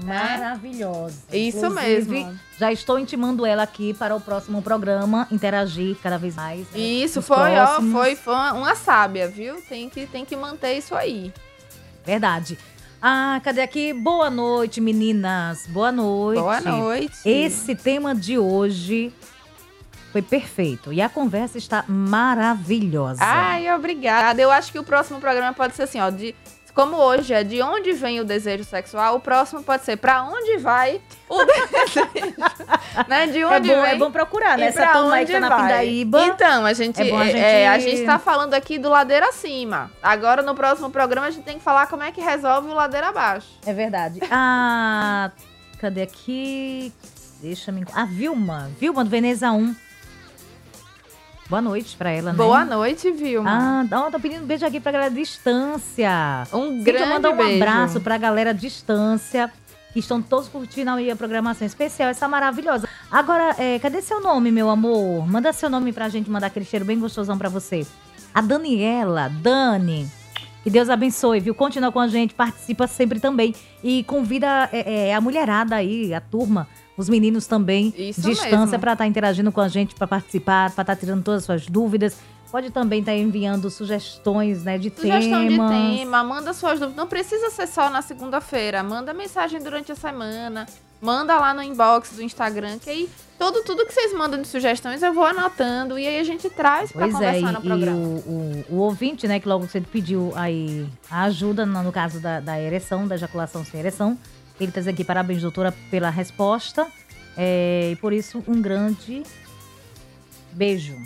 [0.03, 1.23] Maravilhosa.
[1.33, 2.41] Isso Inclusive, mesmo.
[2.59, 6.69] Já estou intimando ela aqui para o próximo programa interagir cada vez mais.
[6.71, 7.95] né, Isso nos foi, próximos.
[7.95, 9.61] ó, foi, foi uma, uma sábia, viu?
[9.69, 11.33] Tem que, tem que manter isso aí.
[12.05, 12.59] Verdade.
[13.01, 13.93] Ah, cadê aqui?
[13.93, 15.67] Boa noite, meninas.
[15.69, 16.41] Boa noite.
[16.41, 17.17] Boa noite.
[17.25, 19.13] Esse tema de hoje
[20.14, 23.18] foi perfeito e a conversa está maravilhosa.
[23.20, 24.40] Ai, obrigada.
[24.40, 26.33] Eu acho que o próximo programa pode ser assim, ó, de
[26.72, 30.57] como hoje é de onde vem o desejo sexual, o próximo pode ser pra onde
[30.59, 32.07] vai o desejo,
[33.09, 33.27] né?
[33.27, 34.66] De é, onde bom, vem é bom procurar, né?
[34.66, 35.57] Essa turma aí tá na.
[35.57, 36.27] Pindaíba.
[36.27, 38.88] Então, a gente, É bom a é, gente- é, a gente tá falando aqui do
[38.90, 39.90] ladeira acima.
[40.00, 43.09] Agora, no próximo programa, a gente tem que falar como é que resolve o ladeira
[43.09, 43.48] abaixo.
[43.66, 44.20] É verdade.
[44.31, 45.33] Ah,
[45.81, 46.92] cadê aqui?
[47.40, 47.85] Deixa-me.
[47.92, 48.70] A Vilma.
[48.79, 49.74] Vilma do Veneza 1.
[51.49, 52.37] Boa noite pra ela, né?
[52.39, 53.87] Boa noite, Vilma.
[53.91, 56.11] Ah, ó, tô pedindo um beijo aqui pra galera à distância.
[56.53, 57.63] um Cíntia grande manda um beijo.
[57.63, 59.53] abraço pra galera à distância.
[59.93, 62.89] Que estão todos curtindo aí a programação especial, essa maravilhosa.
[63.11, 65.25] Agora, é, cadê seu nome, meu amor?
[65.29, 67.87] Manda seu nome pra gente mandar aquele cheiro bem gostosão pra você.
[68.35, 70.11] A Daniela, Dani.
[70.65, 71.55] Que Deus abençoe, viu?
[71.55, 73.55] Continua com a gente, participa sempre também.
[73.85, 78.93] E convida é, é, a mulherada aí, a turma, os meninos também, Isso distância, pra
[78.93, 82.17] estar interagindo com a gente, pra participar, pra estar tirando todas as suas dúvidas.
[82.53, 85.71] Pode também estar enviando sugestões, né, de Sugestão temas.
[85.73, 86.97] de tema, manda suas dúvidas.
[86.97, 88.81] Não precisa ser só na segunda-feira.
[88.81, 90.65] Manda mensagem durante a semana.
[91.01, 95.03] Manda lá no inbox do Instagram, que aí todo, tudo que vocês mandam de sugestões
[95.03, 97.97] eu vou anotando e aí a gente traz Pois é, conversar e, no e programa.
[97.97, 102.21] o, o, o ouvinte, né, que logo você pediu aí a ajuda no, no caso
[102.21, 104.17] da, da ereção, da ejaculação sem ereção.
[104.61, 106.87] Ele traz aqui, parabéns, doutora, pela resposta.
[107.37, 109.23] É, e por isso, um grande
[110.53, 110.97] beijo.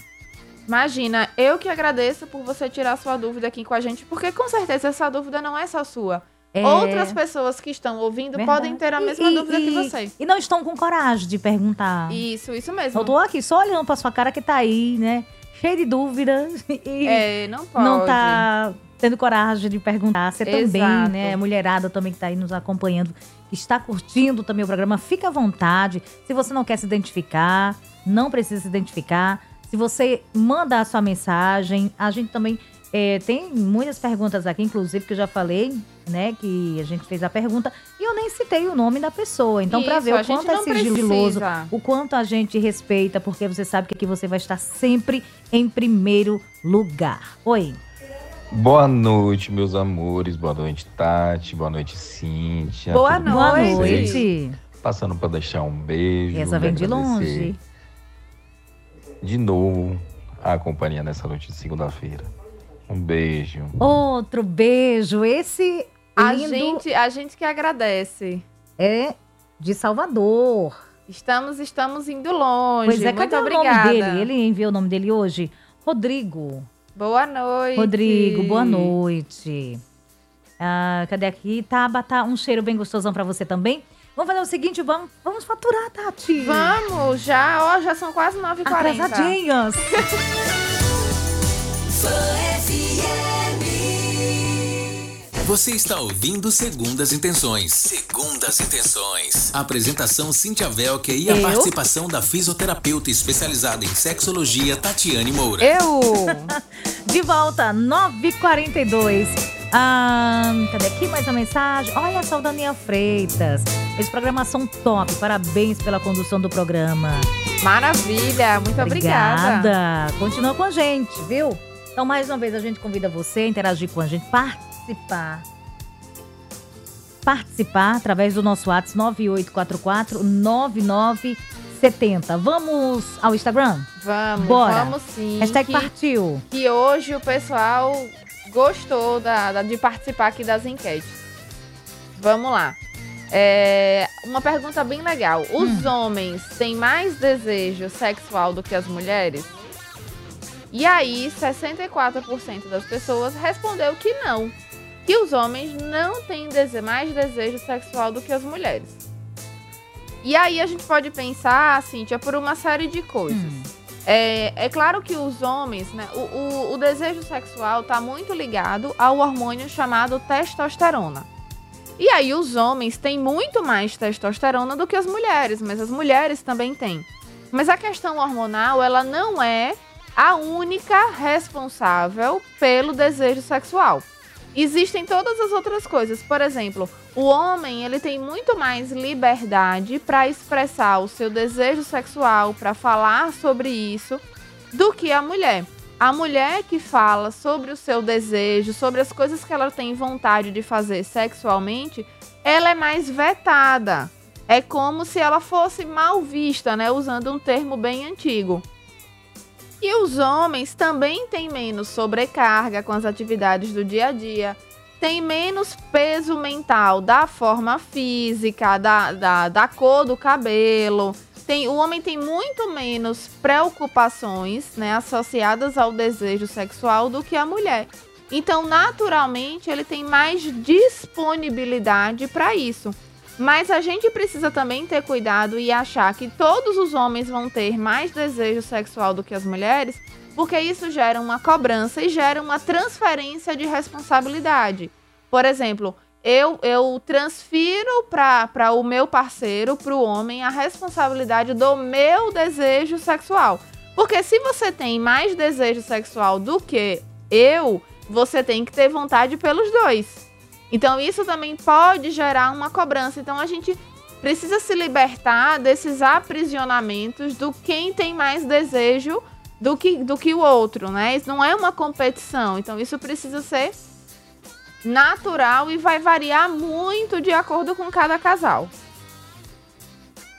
[0.67, 4.49] Imagina, eu que agradeço por você tirar sua dúvida aqui com a gente, porque com
[4.49, 6.23] certeza essa dúvida não é só sua.
[6.53, 8.59] É, Outras pessoas que estão ouvindo verdade.
[8.59, 10.11] podem ter a mesma E- dúvida e- que você.
[10.19, 12.13] E não estão com coragem de perguntar.
[12.13, 13.01] Isso, isso mesmo.
[13.01, 15.25] Eu tô aqui só olhando pra sua cara que tá aí, né?
[15.61, 16.65] Cheio de dúvidas.
[16.69, 17.85] E É, não pode.
[17.85, 20.33] não tá tendo coragem de perguntar.
[20.33, 21.11] Você também, Exato.
[21.11, 21.33] né?
[21.35, 23.15] A mulherada também que tá aí nos acompanhando,
[23.53, 26.03] está curtindo também o programa, fica à vontade.
[26.27, 29.43] Se você não quer se identificar, não precisa se identificar.
[29.71, 32.59] Se você manda a sua mensagem, a gente também
[32.93, 36.35] é, tem muitas perguntas aqui, inclusive, que eu já falei, né?
[36.41, 39.63] Que a gente fez a pergunta e eu nem citei o nome da pessoa.
[39.63, 41.69] Então, pra Isso, ver o quanto é sigiloso, precisa.
[41.71, 45.69] o quanto a gente respeita, porque você sabe que aqui você vai estar sempre em
[45.69, 47.37] primeiro lugar.
[47.45, 47.75] Oi.
[48.51, 50.35] Boa noite, meus amores.
[50.37, 51.55] Boa noite, Tati.
[51.55, 52.93] Boa noite, Cíntia.
[52.93, 54.51] Boa Tudo Boa noite.
[54.83, 56.39] Passando para deixar um beijo.
[56.39, 57.55] Essa vem de longe.
[59.23, 60.01] De novo,
[60.43, 62.25] a companhia nessa noite de segunda-feira.
[62.89, 63.67] Um beijo.
[63.79, 65.25] Outro beijo.
[65.25, 68.43] Esse A lindo gente, a gente que agradece.
[68.79, 69.15] é
[69.61, 70.75] de Salvador.
[71.07, 72.87] Estamos, estamos indo longe.
[72.87, 73.91] Pois é, Muito cadê obrigada.
[73.91, 74.21] o nome dele?
[74.21, 75.51] Ele enviou o nome dele hoje?
[75.85, 76.63] Rodrigo.
[76.99, 77.77] Boa noite.
[77.77, 79.79] Rodrigo, boa noite.
[80.59, 81.63] Ah, cadê aqui?
[81.63, 83.85] Tabata, um cheiro bem gostosão pra você também.
[84.17, 86.41] Vamos fazer o seguinte, vamos, vamos faturar, Tati.
[86.41, 88.67] Vamos, já, ó, já são quase 9h40.
[88.67, 89.75] Atrasadinhas.
[95.49, 97.73] Você está ouvindo Segundas Intenções.
[97.73, 99.51] Segundas Intenções.
[99.55, 101.41] Apresentação Cíntia Velker e a Eu?
[101.41, 105.65] participação da fisioterapeuta especializada em sexologia Tatiane Moura.
[105.65, 106.01] Eu.
[107.11, 109.27] De volta, 9h42.
[109.73, 111.97] Ah, cadê aqui mais uma mensagem?
[111.97, 113.63] Olha só o Daniel Freitas.
[113.99, 115.15] Esse programação top.
[115.15, 117.13] Parabéns pela condução do programa.
[117.63, 119.61] Maravilha, muito obrigada.
[119.61, 120.13] Obrigada.
[120.19, 121.57] Continua com a gente, viu?
[121.91, 124.68] Então, mais uma vez, a gente convida você a interagir com a gente, participar.
[127.25, 131.37] Participar através do nosso WhatsApp 9844 99
[131.81, 132.37] 70.
[132.39, 133.81] Vamos ao Instagram?
[134.03, 134.73] Vamos, Bora.
[134.85, 135.39] vamos sim.
[135.39, 136.43] Hashtag que, partiu.
[136.51, 137.93] que hoje o pessoal
[138.51, 141.09] gostou da, da- de participar aqui das enquetes.
[142.21, 142.75] Vamos lá.
[143.31, 145.43] É, uma pergunta bem legal.
[145.53, 145.89] Os Hum.
[145.89, 149.45] homens têm mais desejo sexual do que as mulheres?
[150.73, 154.51] E aí, 64% das pessoas respondeu que não.
[155.09, 156.51] Que os homens não têm
[156.83, 159.09] mais desejo sexual do que as mulheres.
[160.23, 163.41] E aí a gente pode pensar, Cíntia, por uma série de coisas.
[163.41, 163.63] Hum.
[164.05, 166.07] É, é claro que os homens, né?
[166.13, 171.27] O, o, o desejo sexual está muito ligado ao hormônio chamado testosterona.
[171.99, 176.43] E aí os homens têm muito mais testosterona do que as mulheres, mas as mulheres
[176.43, 177.03] também têm.
[177.51, 179.75] Mas a questão hormonal, ela não é
[180.15, 184.03] a única responsável pelo desejo sexual.
[184.57, 186.23] Existem todas as outras coisas.
[186.23, 192.55] Por exemplo, o homem ele tem muito mais liberdade para expressar o seu desejo sexual,
[192.55, 194.21] para falar sobre isso,
[194.73, 195.65] do que a mulher.
[196.01, 200.51] A mulher que fala sobre o seu desejo, sobre as coisas que ela tem vontade
[200.51, 202.07] de fazer sexualmente,
[202.45, 204.11] ela é mais vetada.
[204.47, 206.91] É como se ela fosse mal vista, né?
[206.91, 208.63] Usando um termo bem antigo.
[209.81, 214.57] E os homens também têm menos sobrecarga com as atividades do dia a dia,
[215.01, 221.15] tem menos peso mental da forma física, da, da, da cor do cabelo.
[221.47, 227.47] Tem, o homem tem muito menos preocupações né, associadas ao desejo sexual do que a
[227.47, 227.87] mulher.
[228.31, 232.91] Então, naturalmente, ele tem mais disponibilidade para isso.
[233.39, 237.79] Mas a gente precisa também ter cuidado e achar que todos os homens vão ter
[237.79, 240.01] mais desejo sexual do que as mulheres,
[240.35, 244.91] porque isso gera uma cobrança e gera uma transferência de responsabilidade.
[245.31, 251.77] Por exemplo, eu, eu transfiro para o meu parceiro, para o homem, a responsabilidade do
[251.77, 253.61] meu desejo sexual.
[253.95, 259.37] Porque se você tem mais desejo sexual do que eu, você tem que ter vontade
[259.37, 260.28] pelos dois.
[260.71, 263.21] Então isso também pode gerar uma cobrança.
[263.21, 263.77] Então a gente
[264.21, 269.23] precisa se libertar desses aprisionamentos do quem tem mais desejo
[269.61, 271.17] do que, do que o outro, né?
[271.17, 272.59] Isso não é uma competição.
[272.59, 273.73] Então isso precisa ser
[274.85, 278.69] natural e vai variar muito de acordo com cada casal.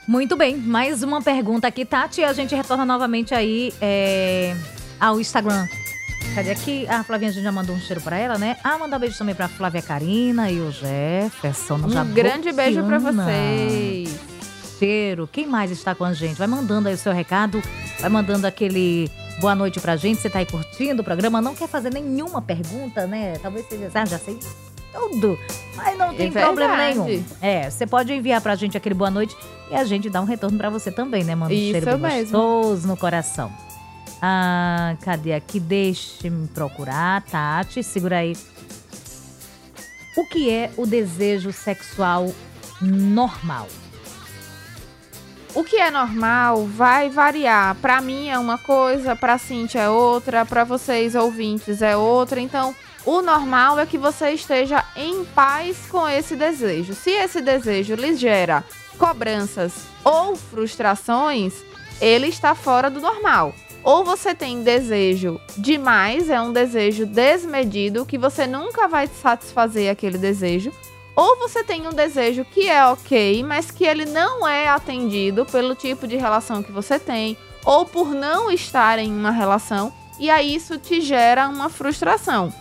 [0.08, 2.24] Muito bem, mais uma pergunta aqui, Tati.
[2.24, 4.56] A gente retorna novamente aí é,
[4.98, 5.68] ao Instagram.
[6.34, 6.86] Cadê aqui?
[6.88, 8.56] A Flavinha a gente já mandou um cheiro pra ela, né?
[8.62, 11.74] Ah, mandar um beijo também pra Flávia Karina e o Jefferson.
[11.74, 13.24] Um grande beijo para Boquiana.
[13.24, 14.18] vocês.
[14.78, 15.28] Cheiro.
[15.30, 16.38] Quem mais está com a gente?
[16.38, 17.60] Vai mandando aí o seu recado,
[17.98, 20.20] vai mandando aquele boa noite pra gente.
[20.20, 23.36] Você tá aí curtindo o programa, não quer fazer nenhuma pergunta, né?
[23.42, 24.38] Talvez você ah, já sei
[24.92, 25.38] tudo,
[25.76, 27.24] mas não tem É problema nenhum.
[27.42, 29.36] É, você pode enviar pra gente aquele boa noite
[29.70, 31.34] e a gente dá um retorno pra você também, né?
[31.34, 32.38] Manda um Isso cheiro bem mesmo.
[32.38, 33.52] gostoso no coração.
[34.20, 35.58] Ah, cadê aqui?
[35.58, 38.36] Deixe-me procurar, Tati, segura aí.
[40.16, 42.32] O que é o desejo sexual
[42.80, 43.68] normal?
[45.54, 47.74] O que é normal vai variar.
[47.76, 52.40] Pra mim é uma coisa, pra Cintia é outra, pra vocês ouvintes é outra.
[52.40, 56.94] Então, o normal é que você esteja em paz com esse desejo.
[56.94, 58.62] Se esse desejo lhe gera
[58.98, 59.72] cobranças
[60.04, 61.54] ou frustrações,
[62.00, 63.54] ele está fora do normal.
[63.82, 70.18] Ou você tem desejo demais, é um desejo desmedido, que você nunca vai satisfazer aquele
[70.18, 70.70] desejo.
[71.16, 75.74] Ou você tem um desejo que é ok, mas que ele não é atendido pelo
[75.74, 80.54] tipo de relação que você tem, ou por não estar em uma relação, e aí
[80.54, 82.52] isso te gera uma frustração.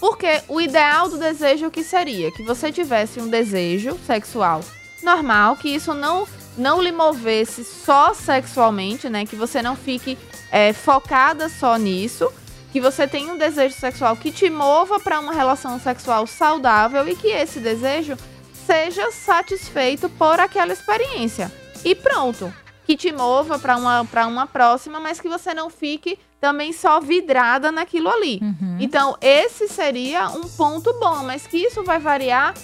[0.00, 4.60] Porque o ideal do desejo que seria que você tivesse um desejo sexual
[5.02, 6.26] normal, que isso não
[6.58, 9.24] não lhe movesse só sexualmente, né?
[9.24, 10.18] Que você não fique
[10.50, 12.30] é, focada só nisso,
[12.72, 17.16] que você tenha um desejo sexual que te mova para uma relação sexual saudável e
[17.16, 18.16] que esse desejo
[18.66, 21.50] seja satisfeito por aquela experiência.
[21.84, 22.52] E pronto,
[22.84, 27.00] que te mova para uma, pra uma próxima, mas que você não fique também só
[27.00, 28.40] vidrada naquilo ali.
[28.80, 32.54] Então, esse seria um ponto bom, mas que isso vai variar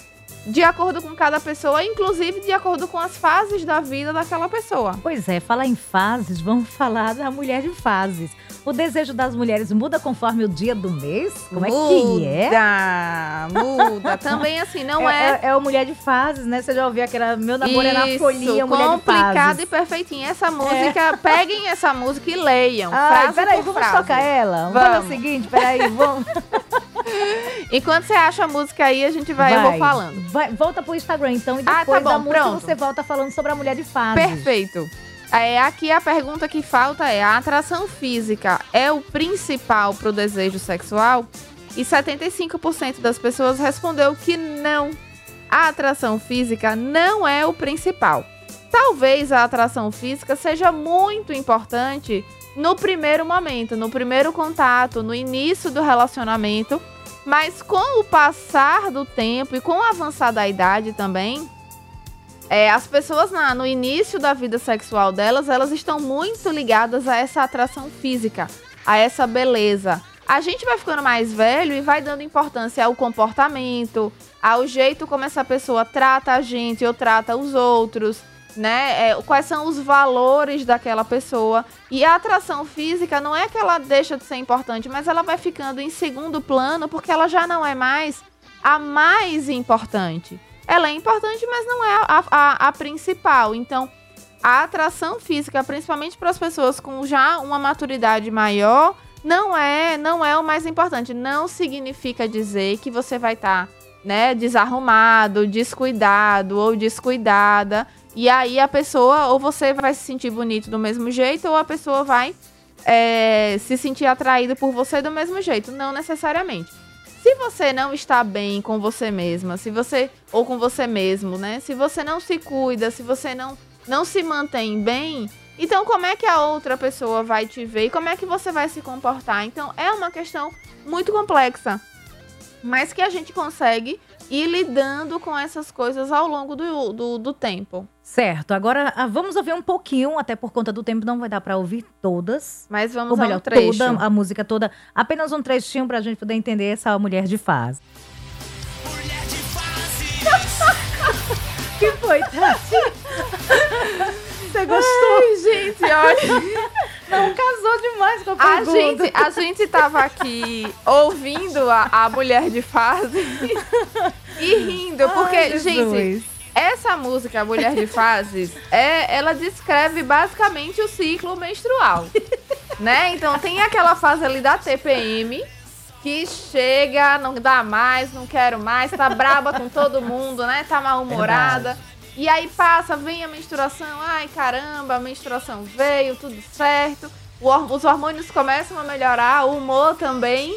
[0.45, 4.95] de acordo com cada pessoa, inclusive de acordo com as fases da vida daquela pessoa.
[5.01, 8.31] Pois é, falar em fases, vamos falar da mulher de fases.
[8.63, 11.33] O desejo das mulheres muda conforme o dia do mês?
[11.49, 12.49] Como é que é?
[13.51, 14.17] Muda, muda.
[14.17, 15.39] Também assim, não é.
[15.43, 16.63] É, é o mulher de fases, né?
[16.63, 19.63] Você já ouviu aquela Meu namoro é na Isso, folhinha, mulher de complicado fases.
[19.63, 20.27] e perfeitinho.
[20.27, 22.91] Essa música, peguem essa música e leiam.
[22.91, 23.97] Ai, frase peraí, por vamos frase.
[23.97, 24.57] tocar ela?
[24.69, 25.07] Vamos fazer o Vamos.
[25.09, 26.25] seguinte, peraí, vamos.
[27.71, 30.29] Enquanto você acha a música aí, a gente vai, eu vou falando.
[30.29, 32.59] Vai, volta pro Instagram, então, e Ah, tá depois bom, da música pronto.
[32.61, 34.15] você volta falando sobre a mulher de fase.
[34.19, 34.89] Perfeito.
[35.31, 40.13] É, aqui a pergunta que falta é: a atração física é o principal para o
[40.13, 41.25] desejo sexual?
[41.75, 44.91] E 75% das pessoas respondeu que não.
[45.49, 48.25] A atração física não é o principal.
[48.71, 52.23] Talvez a atração física seja muito importante
[52.55, 56.81] no primeiro momento, no primeiro contato, no início do relacionamento,
[57.25, 61.49] mas com o passar do tempo e com o avançar da idade também,
[62.49, 67.15] é, as pessoas na- no início da vida sexual delas, elas estão muito ligadas a
[67.15, 68.47] essa atração física,
[68.85, 70.01] a essa beleza.
[70.27, 74.11] A gente vai ficando mais velho e vai dando importância ao comportamento,
[74.41, 78.19] ao jeito como essa pessoa trata a gente ou trata os outros,
[78.55, 79.09] né?
[79.09, 81.65] É, quais são os valores daquela pessoa.
[81.89, 85.37] E a atração física não é que ela deixa de ser importante, mas ela vai
[85.37, 88.23] ficando em segundo plano porque ela já não é mais
[88.63, 90.39] a mais importante.
[90.67, 93.53] Ela é importante, mas não é a, a, a principal.
[93.53, 93.89] Então,
[94.41, 100.23] a atração física, principalmente para as pessoas com já uma maturidade maior, não é, não
[100.23, 101.13] é o mais importante.
[101.13, 103.67] Não significa dizer que você vai estar,
[104.03, 107.87] né, desarrumado, descuidado ou descuidada.
[108.15, 111.65] E aí a pessoa, ou você vai se sentir bonito do mesmo jeito, ou a
[111.65, 112.33] pessoa vai
[112.85, 115.71] é, se sentir atraída por você do mesmo jeito.
[115.71, 116.71] Não necessariamente.
[117.21, 121.59] Se você não está bem com você mesma, se você ou com você mesmo, né?
[121.59, 123.57] Se você não se cuida, se você não
[123.87, 127.89] não se mantém bem, então como é que a outra pessoa vai te ver e
[127.89, 129.45] como é que você vai se comportar?
[129.45, 130.51] Então é uma questão
[130.85, 131.81] muito complexa,
[132.63, 133.99] mas que a gente consegue
[134.29, 137.87] ir lidando com essas coisas ao longo do, do, do tempo.
[138.05, 141.41] Certo, agora ah, vamos ouvir um pouquinho, até por conta do tempo não vai dar
[141.41, 142.67] pra ouvir todas.
[142.69, 143.79] Mas vamos Ou a melhor, um trecho.
[143.79, 144.69] toda a música toda.
[144.93, 147.81] Apenas um trechinho pra gente poder entender essa mulher de fase.
[151.79, 152.75] que foi, Tati?
[154.51, 155.17] Você gostou?
[155.17, 156.43] Ai, gente, olha.
[157.09, 158.71] Não casou demais com a A pergunta.
[158.71, 163.17] gente, a gente tava aqui ouvindo a, a mulher de fase
[164.39, 166.34] e rindo, porque, Ai, gente.
[166.55, 172.07] Essa música, Mulher de Fases, é, ela descreve basicamente o ciclo menstrual.
[172.79, 173.13] né?
[173.13, 175.43] Então tem aquela fase ali da TPM
[176.01, 180.63] que chega, não dá mais, não quero mais, tá braba com todo mundo, né?
[180.67, 181.75] Tá mal-humorada.
[182.15, 187.11] E aí passa, vem a menstruação, ai caramba, a menstruação veio, tudo certo.
[187.41, 190.55] O os hormônios começam a melhorar, o humor também.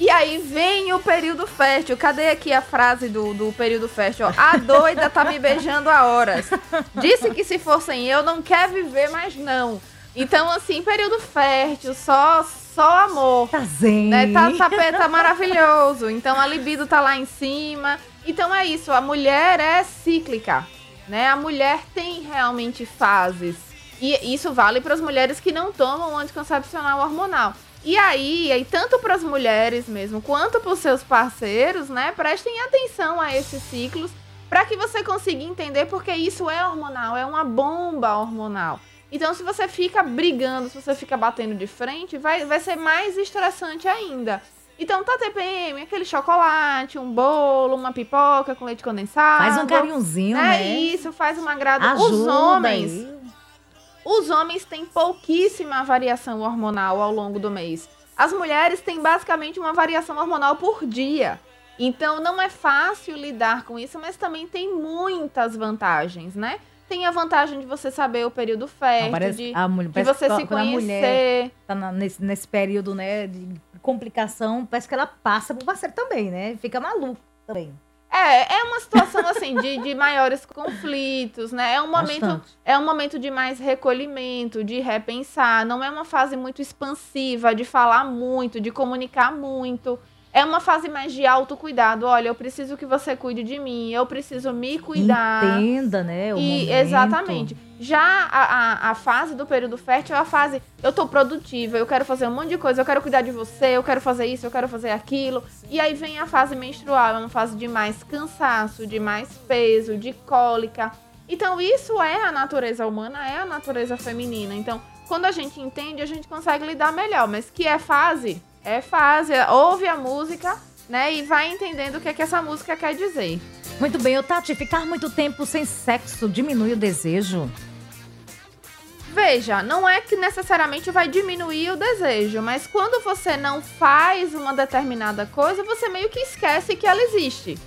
[0.00, 1.96] E aí vem o período fértil.
[1.96, 4.26] Cadê aqui a frase do, do período fértil?
[4.26, 4.32] ó?
[4.36, 6.48] A doida tá me beijando há horas.
[6.94, 9.80] Disse que se fossem eu, não quer viver mais não.
[10.14, 12.44] Então, assim, período fértil, só,
[12.74, 13.48] só amor.
[13.48, 14.06] Tá zen.
[14.08, 14.32] Né?
[14.32, 16.08] Tá, tá, pe- tá maravilhoso.
[16.10, 17.98] Então a libido tá lá em cima.
[18.26, 20.66] Então é isso, a mulher é cíclica,
[21.08, 21.28] né?
[21.28, 23.56] A mulher tem realmente fases.
[24.00, 27.52] E isso vale para as mulheres que não tomam anticoncepcional hormonal.
[27.84, 32.12] E aí, aí tanto para as mulheres mesmo, quanto para os seus parceiros, né?
[32.12, 34.10] Prestem atenção a esses ciclos
[34.48, 38.80] para que você consiga entender porque isso é hormonal, é uma bomba hormonal.
[39.10, 43.16] Então, se você fica brigando, se você fica batendo de frente, vai, vai ser mais
[43.16, 44.42] estressante ainda.
[44.78, 49.44] Então, tá TPM, aquele chocolate, um bolo, uma pipoca com leite condensado.
[49.44, 50.78] Faz um carinhozinho, É né?
[50.78, 51.94] isso, faz uma agrada.
[51.94, 53.17] Os Ajuda homens, aí.
[54.10, 57.88] Os homens têm pouquíssima variação hormonal ao longo do mês.
[58.16, 61.38] As mulheres têm basicamente uma variação hormonal por dia.
[61.78, 66.58] Então não é fácil lidar com isso, mas também tem muitas vantagens, né?
[66.88, 70.02] Tem a vantagem de você saber o período Não, fértil, parece- de, a mulher, de
[70.02, 70.72] você que se conhecer.
[70.72, 73.46] mulher tá na- nesse, nesse período, né, de
[73.82, 76.56] complicação, parece que ela passa pro parceiro também, né?
[76.62, 77.72] Fica maluco também.
[78.10, 81.74] É, é uma situação assim de, de maiores conflitos, né?
[81.74, 82.58] É um momento, Bastante.
[82.64, 85.64] é um momento de mais recolhimento, de repensar.
[85.66, 89.98] Não é uma fase muito expansiva, de falar muito, de comunicar muito.
[90.32, 92.06] É uma fase mais de autocuidado.
[92.06, 95.60] Olha, eu preciso que você cuide de mim, eu preciso me cuidar.
[95.60, 96.34] Entenda, né?
[96.34, 96.70] O E, momento.
[96.70, 97.56] exatamente.
[97.80, 98.00] Já
[98.30, 102.04] a, a, a fase do período fértil é a fase eu tô produtiva, eu quero
[102.04, 104.50] fazer um monte de coisa, eu quero cuidar de você, eu quero fazer isso, eu
[104.50, 105.42] quero fazer aquilo.
[105.70, 109.96] E aí vem a fase menstrual, é uma fase de mais cansaço, de mais peso,
[109.96, 110.90] de cólica.
[111.28, 114.54] Então isso é a natureza humana, é a natureza feminina.
[114.54, 117.28] Então, quando a gente entende, a gente consegue lidar melhor.
[117.28, 119.32] Mas que é fase, é fase.
[119.50, 120.58] Ouve a música,
[120.88, 121.12] né?
[121.14, 123.40] E vai entendendo o que, é que essa música quer dizer.
[123.80, 127.50] Muito bem, ô Tati, ficar muito tempo sem sexo diminui o desejo?
[129.10, 134.52] Veja, não é que necessariamente vai diminuir o desejo, mas quando você não faz uma
[134.52, 137.58] determinada coisa, você meio que esquece que ela existe,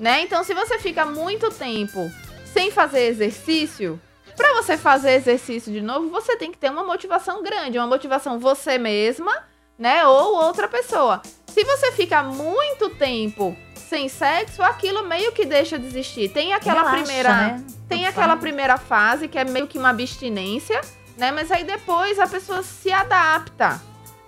[0.00, 0.22] né?
[0.22, 2.10] Então, se você fica muito tempo
[2.52, 4.00] sem fazer exercício,
[4.34, 8.38] para você fazer exercício de novo, você tem que ter uma motivação grande, uma motivação
[8.38, 9.44] você mesma,
[9.78, 11.22] né, ou outra pessoa.
[11.46, 16.28] Se você fica muito tempo sem sexo, aquilo meio que deixa de existir.
[16.28, 17.64] Tem aquela Relaxa, primeira, né?
[17.88, 20.80] tem Não aquela primeira fase que é meio que uma abstinência,
[21.16, 21.32] né?
[21.32, 23.80] Mas aí depois a pessoa se adapta,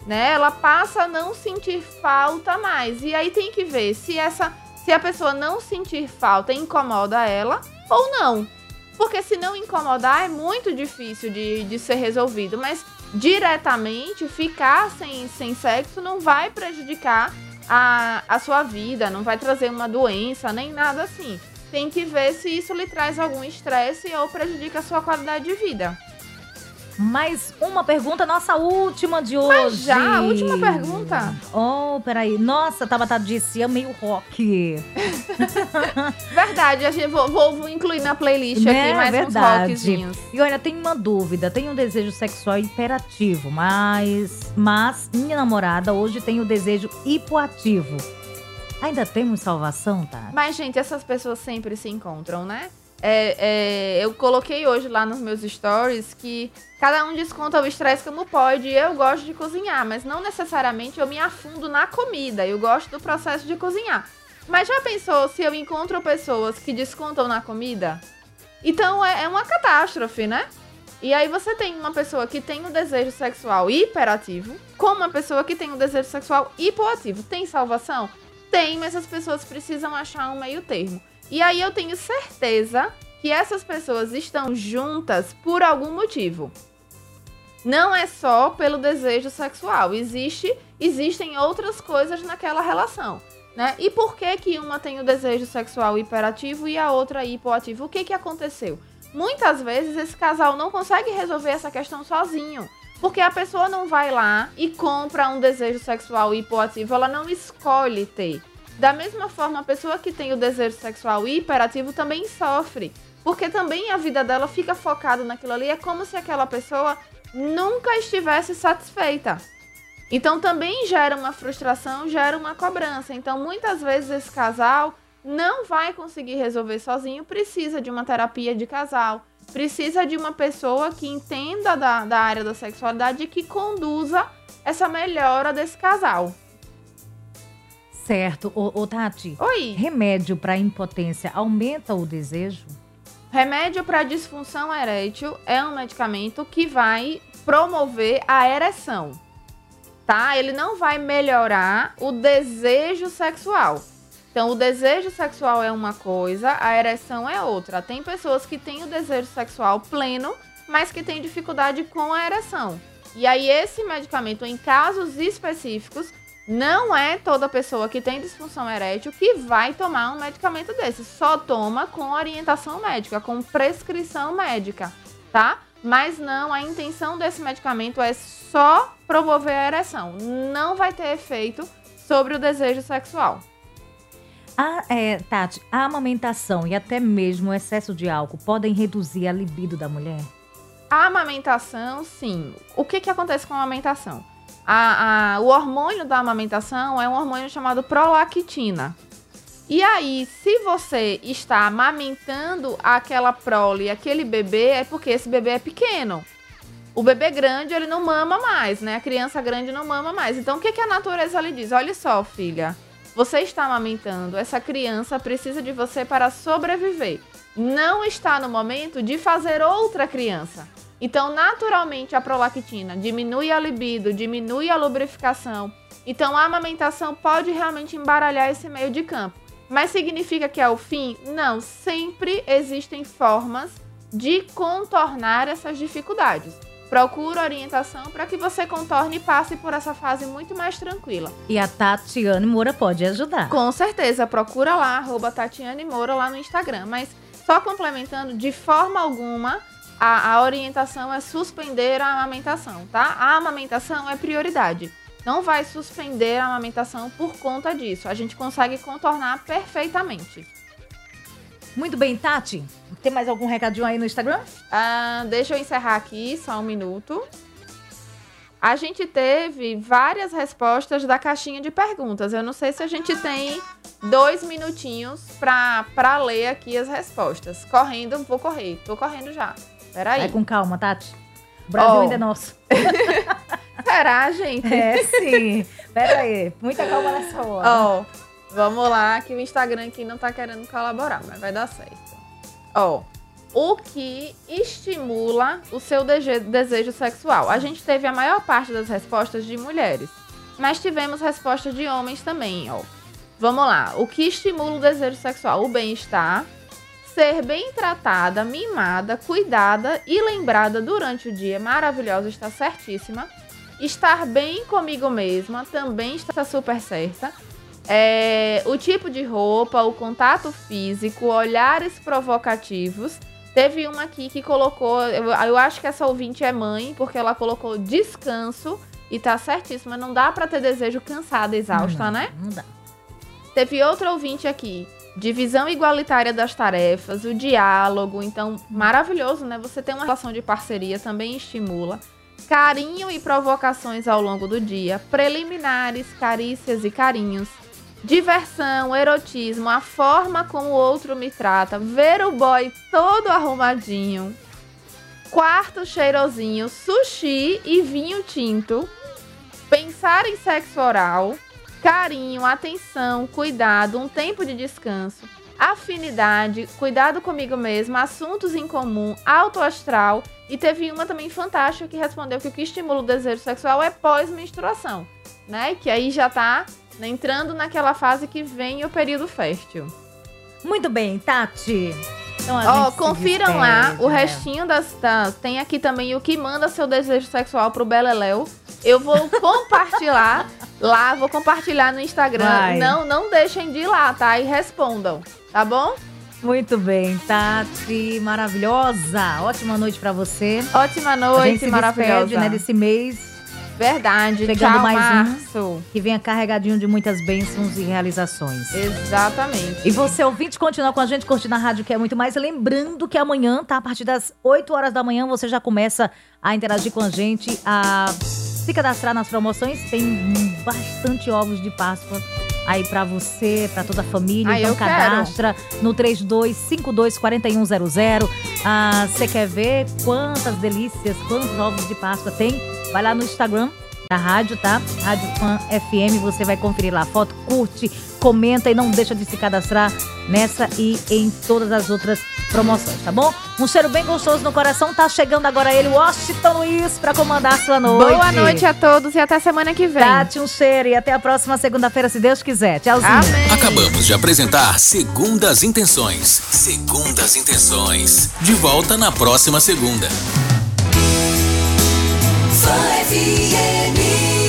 [0.06, 0.32] né?
[0.32, 3.02] Ela passa a não sentir falta mais.
[3.02, 7.60] E aí tem que ver se essa, se a pessoa não sentir falta incomoda ela
[7.90, 8.48] ou não.
[8.96, 12.58] Porque se não incomodar é muito difícil de, de ser resolvido.
[12.58, 12.84] Mas
[13.14, 17.32] diretamente ficar sem, sem sexo não vai prejudicar
[17.68, 21.40] a, a sua vida, não vai trazer uma doença, nem nada assim.
[21.70, 25.54] Tem que ver se isso lhe traz algum estresse ou prejudica a sua qualidade de
[25.54, 25.96] vida.
[26.98, 29.48] Mais uma pergunta, nossa última de hoje.
[29.58, 31.34] Mas já, a última pergunta.
[31.52, 32.36] Oh, peraí.
[32.38, 34.76] Nossa, Tabata disse, amei o rock.
[36.34, 38.84] Verdade, a gente, vou, vou- incluir na playlist Né?
[38.90, 39.72] aqui mais Verdade.
[39.72, 40.16] uns rockzinhos.
[40.32, 41.50] E olha, tem uma dúvida.
[41.50, 47.96] Tem um desejo sexual hiperativo, mas, mas minha namorada hoje tem o desejo hipoativo.
[48.82, 50.30] Ainda temos salvação, tá?
[50.32, 52.70] Mas, gente, essas pessoas sempre se encontram, né?
[53.02, 56.50] É, é, eu coloquei hoje lá nos meus stories que
[56.80, 58.68] cada um desconta o estresse como pode.
[58.68, 62.46] Eu gosto de cozinhar, mas não necessariamente eu me afundo na comida.
[62.46, 64.08] Eu gosto do processo de cozinhar.
[64.48, 68.00] Mas já pensou se eu encontro pessoas que descontam na comida?
[68.64, 70.48] Então é, é uma catástrofe, né?
[71.02, 75.44] E aí você tem uma pessoa que tem um desejo sexual hiperativo, com uma pessoa
[75.44, 77.22] que tem um desejo sexual hipoativo.
[77.22, 78.08] Tem salvação?
[78.50, 81.00] Tem, mas as pessoas precisam achar um meio termo.
[81.30, 86.50] E aí eu tenho certeza que essas pessoas estão juntas por algum motivo.
[87.64, 93.20] Não é só pelo desejo sexual, existe, existem outras coisas naquela relação,
[93.54, 93.74] né?
[93.78, 97.84] E por que que uma tem o desejo sexual hiperativo e a outra hipoativo?
[97.84, 98.78] O que que aconteceu?
[99.12, 102.68] Muitas vezes esse casal não consegue resolver essa questão sozinho.
[103.00, 108.04] Porque a pessoa não vai lá e compra um desejo sexual hipoativo, ela não escolhe
[108.04, 108.42] ter.
[108.78, 112.92] Da mesma forma, a pessoa que tem o desejo sexual hiperativo também sofre.
[113.22, 115.68] Porque também a vida dela fica focada naquilo ali.
[115.68, 116.96] É como se aquela pessoa
[117.34, 119.40] nunca estivesse satisfeita.
[120.10, 123.14] Então também gera uma frustração, gera uma cobrança.
[123.14, 128.66] Então muitas vezes esse casal não vai conseguir resolver sozinho, precisa de uma terapia de
[128.66, 134.26] casal, precisa de uma pessoa que entenda da, da área da sexualidade e que conduza
[134.64, 136.34] essa melhora desse casal.
[138.04, 138.50] Certo.
[138.56, 139.74] Ô, ô, Tati, Oi!
[139.78, 142.66] remédio para impotência aumenta o desejo?
[143.30, 149.12] Remédio para disfunção erétil é um medicamento que vai promover a ereção,
[150.04, 150.36] tá?
[150.36, 153.80] Ele não vai melhorar o desejo sexual.
[154.32, 157.80] Então, o desejo sexual é uma coisa, a ereção é outra.
[157.80, 160.34] Tem pessoas que têm o desejo sexual pleno,
[160.68, 162.80] mas que têm dificuldade com a ereção.
[163.14, 166.12] E aí, esse medicamento, em casos específicos,
[166.50, 171.04] não é toda pessoa que tem disfunção erétil que vai tomar um medicamento desse.
[171.04, 174.92] Só toma com orientação médica, com prescrição médica,
[175.30, 175.60] tá?
[175.80, 180.16] Mas não, a intenção desse medicamento é só promover a ereção.
[180.52, 183.40] Não vai ter efeito sobre o desejo sexual.
[184.58, 189.32] A, é, Tati, a amamentação e até mesmo o excesso de álcool podem reduzir a
[189.32, 190.20] libido da mulher?
[190.90, 192.52] A amamentação, sim.
[192.74, 194.24] O que, que acontece com a amamentação?
[194.72, 198.94] A, a- o hormônio da amamentação é um hormônio chamado prolactina.
[199.68, 205.58] E aí, se você está amamentando aquela prole, aquele bebê, é porque esse bebê é
[205.58, 206.24] pequeno.
[206.94, 208.94] O bebê grande, ele não mama mais, né?
[208.94, 210.38] A criança grande não mama mais.
[210.38, 211.72] Então, o que, que a natureza lhe diz?
[211.72, 212.76] Olha só, filha,
[213.16, 217.18] você está amamentando, essa criança precisa de você para sobreviver.
[217.56, 220.68] Não está no momento de fazer outra criança.
[221.00, 225.72] Então, naturalmente, a prolactina diminui a libido, diminui a lubrificação.
[226.06, 229.38] Então, a amamentação pode realmente embaralhar esse meio de campo.
[229.68, 231.16] Mas significa que é o fim?
[231.26, 233.70] Não, sempre existem formas
[234.12, 236.52] de contornar essas dificuldades.
[236.90, 241.32] Procura orientação para que você contorne e passe por essa fase muito mais tranquila.
[241.48, 243.48] E a Tatiane Moura pode ajudar.
[243.48, 246.86] Com certeza, procura lá, arroba Tatiane Moura lá no Instagram.
[246.86, 247.08] Mas
[247.46, 249.60] só complementando, de forma alguma,
[250.00, 253.02] a, a orientação é suspender a amamentação, tá?
[253.18, 254.90] A amamentação é prioridade.
[255.26, 258.08] Não vai suspender a amamentação por conta disso.
[258.08, 260.46] A gente consegue contornar perfeitamente.
[261.76, 262.64] Muito bem, Tati.
[263.02, 264.40] Tem mais algum recadinho aí no Instagram?
[264.72, 267.22] Ah, deixa eu encerrar aqui, só um minuto.
[268.60, 272.32] A gente teve várias respostas da caixinha de perguntas.
[272.32, 273.60] Eu não sei se a gente tem
[274.02, 277.64] dois minutinhos pra ler aqui as respostas.
[277.66, 278.80] Correndo, vou correr.
[278.84, 279.54] Tô correndo já.
[279.92, 280.20] Peraí.
[280.20, 281.14] Vai com calma, Tati.
[281.68, 282.00] O Brasil Ó.
[282.02, 282.56] ainda é nosso.
[283.84, 284.72] Será, gente?
[284.72, 285.66] É, sim.
[285.92, 286.52] Pera aí.
[286.60, 287.68] Muita calma nessa hora.
[287.68, 288.04] Ó,
[288.50, 292.16] vamos lá, que o Instagram aqui não tá querendo colaborar, mas vai dar certo.
[292.74, 293.02] Ó,
[293.52, 297.50] o que estimula o seu desejo sexual?
[297.50, 300.08] A gente teve a maior parte das respostas de mulheres,
[300.58, 302.80] mas tivemos respostas de homens também, ó.
[303.40, 305.64] Vamos lá, o que estimula o desejo sexual?
[305.64, 306.44] O bem-estar,
[307.14, 313.28] ser bem tratada, mimada, cuidada e lembrada durante o dia, maravilhosa, está certíssima.
[313.80, 317.32] Estar bem comigo mesma também está super certa.
[317.88, 323.18] É, o tipo de roupa, o contato físico, olhares provocativos.
[323.54, 325.02] Teve uma aqui que colocou.
[325.02, 328.78] Eu, eu acho que essa ouvinte é mãe, porque ela colocou descanso
[329.10, 329.96] e tá certíssima.
[329.96, 332.32] Não dá pra ter desejo cansada, exausta, não, né?
[332.38, 332.64] Não dá.
[333.54, 334.86] Teve outro ouvinte aqui.
[335.16, 338.22] Divisão igualitária das tarefas, o diálogo.
[338.22, 339.58] Então, maravilhoso, né?
[339.58, 341.98] Você tem uma relação de parceria, também estimula.
[342.48, 345.00] Carinho e provocações ao longo do dia.
[345.10, 347.48] Preliminares, carícias e carinhos.
[348.02, 351.78] Diversão, erotismo, a forma como o outro me trata.
[351.78, 354.34] Ver o boy todo arrumadinho.
[355.30, 358.88] Quarto cheirosinho, sushi e vinho tinto.
[359.68, 361.36] Pensar em sexo oral
[361.82, 365.28] carinho, atenção, cuidado, um tempo de descanso,
[365.58, 370.22] afinidade, cuidado comigo mesma, assuntos em comum, alto astral.
[370.48, 373.90] E teve uma também fantástica que respondeu que o que estimula o desejo sexual é
[373.90, 375.06] pós-menstruação,
[375.46, 375.76] né?
[375.76, 376.66] Que aí já tá
[376.98, 379.86] né, entrando naquela fase que vem o período fértil.
[380.64, 381.94] Muito bem, Tati.
[382.42, 384.16] Então se confiram lá despede, o né?
[384.16, 385.34] restinho das, das.
[385.36, 388.48] Tem aqui também o que manda seu desejo sexual pro Beleléu.
[388.84, 390.48] Eu vou compartilhar
[390.80, 392.44] lá, vou compartilhar no Instagram.
[392.44, 392.78] Vai.
[392.78, 394.38] Não, não deixem de ir lá, tá?
[394.38, 395.22] E respondam,
[395.52, 395.94] tá bom?
[396.42, 399.42] Muito bem, Tati, maravilhosa.
[399.42, 400.64] Ótima noite pra você.
[400.72, 402.20] Ótima a gente noite, se maravilhosa.
[402.26, 403.30] despede, né, desse mês.
[403.76, 404.44] Verdade.
[404.44, 405.00] Chegando Tchau, mais um.
[405.00, 405.82] março.
[405.90, 408.74] Que venha carregadinho de muitas bênçãos e realizações.
[408.74, 409.86] Exatamente.
[409.86, 412.34] E você, ouvinte, continua com a gente, curtindo a rádio, que é muito mais.
[412.34, 413.78] Lembrando que amanhã, tá?
[413.78, 416.10] A partir das 8 horas da manhã, você já começa
[416.42, 418.06] a interagir com a gente, a
[418.70, 419.90] se cadastrar nas promoções.
[419.90, 422.22] Tem bastante ovos de Páscoa
[422.66, 424.52] aí pra você, pra toda a família.
[424.52, 424.90] Ah, então eu quero.
[424.90, 428.28] cadastra no 32524100.
[428.64, 432.52] Ah, Você quer ver quantas delícias, quantos ovos de Páscoa tem?
[432.92, 433.70] Vai lá no Instagram
[434.10, 434.82] da rádio, tá?
[435.04, 437.88] Rádio Fan FM, você vai conferir lá a foto, curte,
[438.18, 439.92] comenta e não deixa de se cadastrar
[440.28, 442.18] nessa e em todas as outras
[442.50, 443.32] promoções, tá bom?
[443.60, 447.58] Um cheiro bem gostoso no coração, tá chegando agora ele, Washington Luiz, pra comandar a
[447.58, 448.12] sua noite.
[448.12, 450.02] Boa noite a todos e até semana que vem.
[450.02, 452.80] Tati, um cheiro e até a próxima segunda-feira, se Deus quiser.
[452.80, 453.12] Tchauzinho.
[453.12, 453.52] Amém.
[453.52, 456.26] Acabamos de apresentar Segundas Intenções.
[456.50, 458.30] Segundas Intenções.
[458.40, 460.08] De volta na próxima segunda.
[462.60, 462.76] Fã
[463.08, 464.39] FM.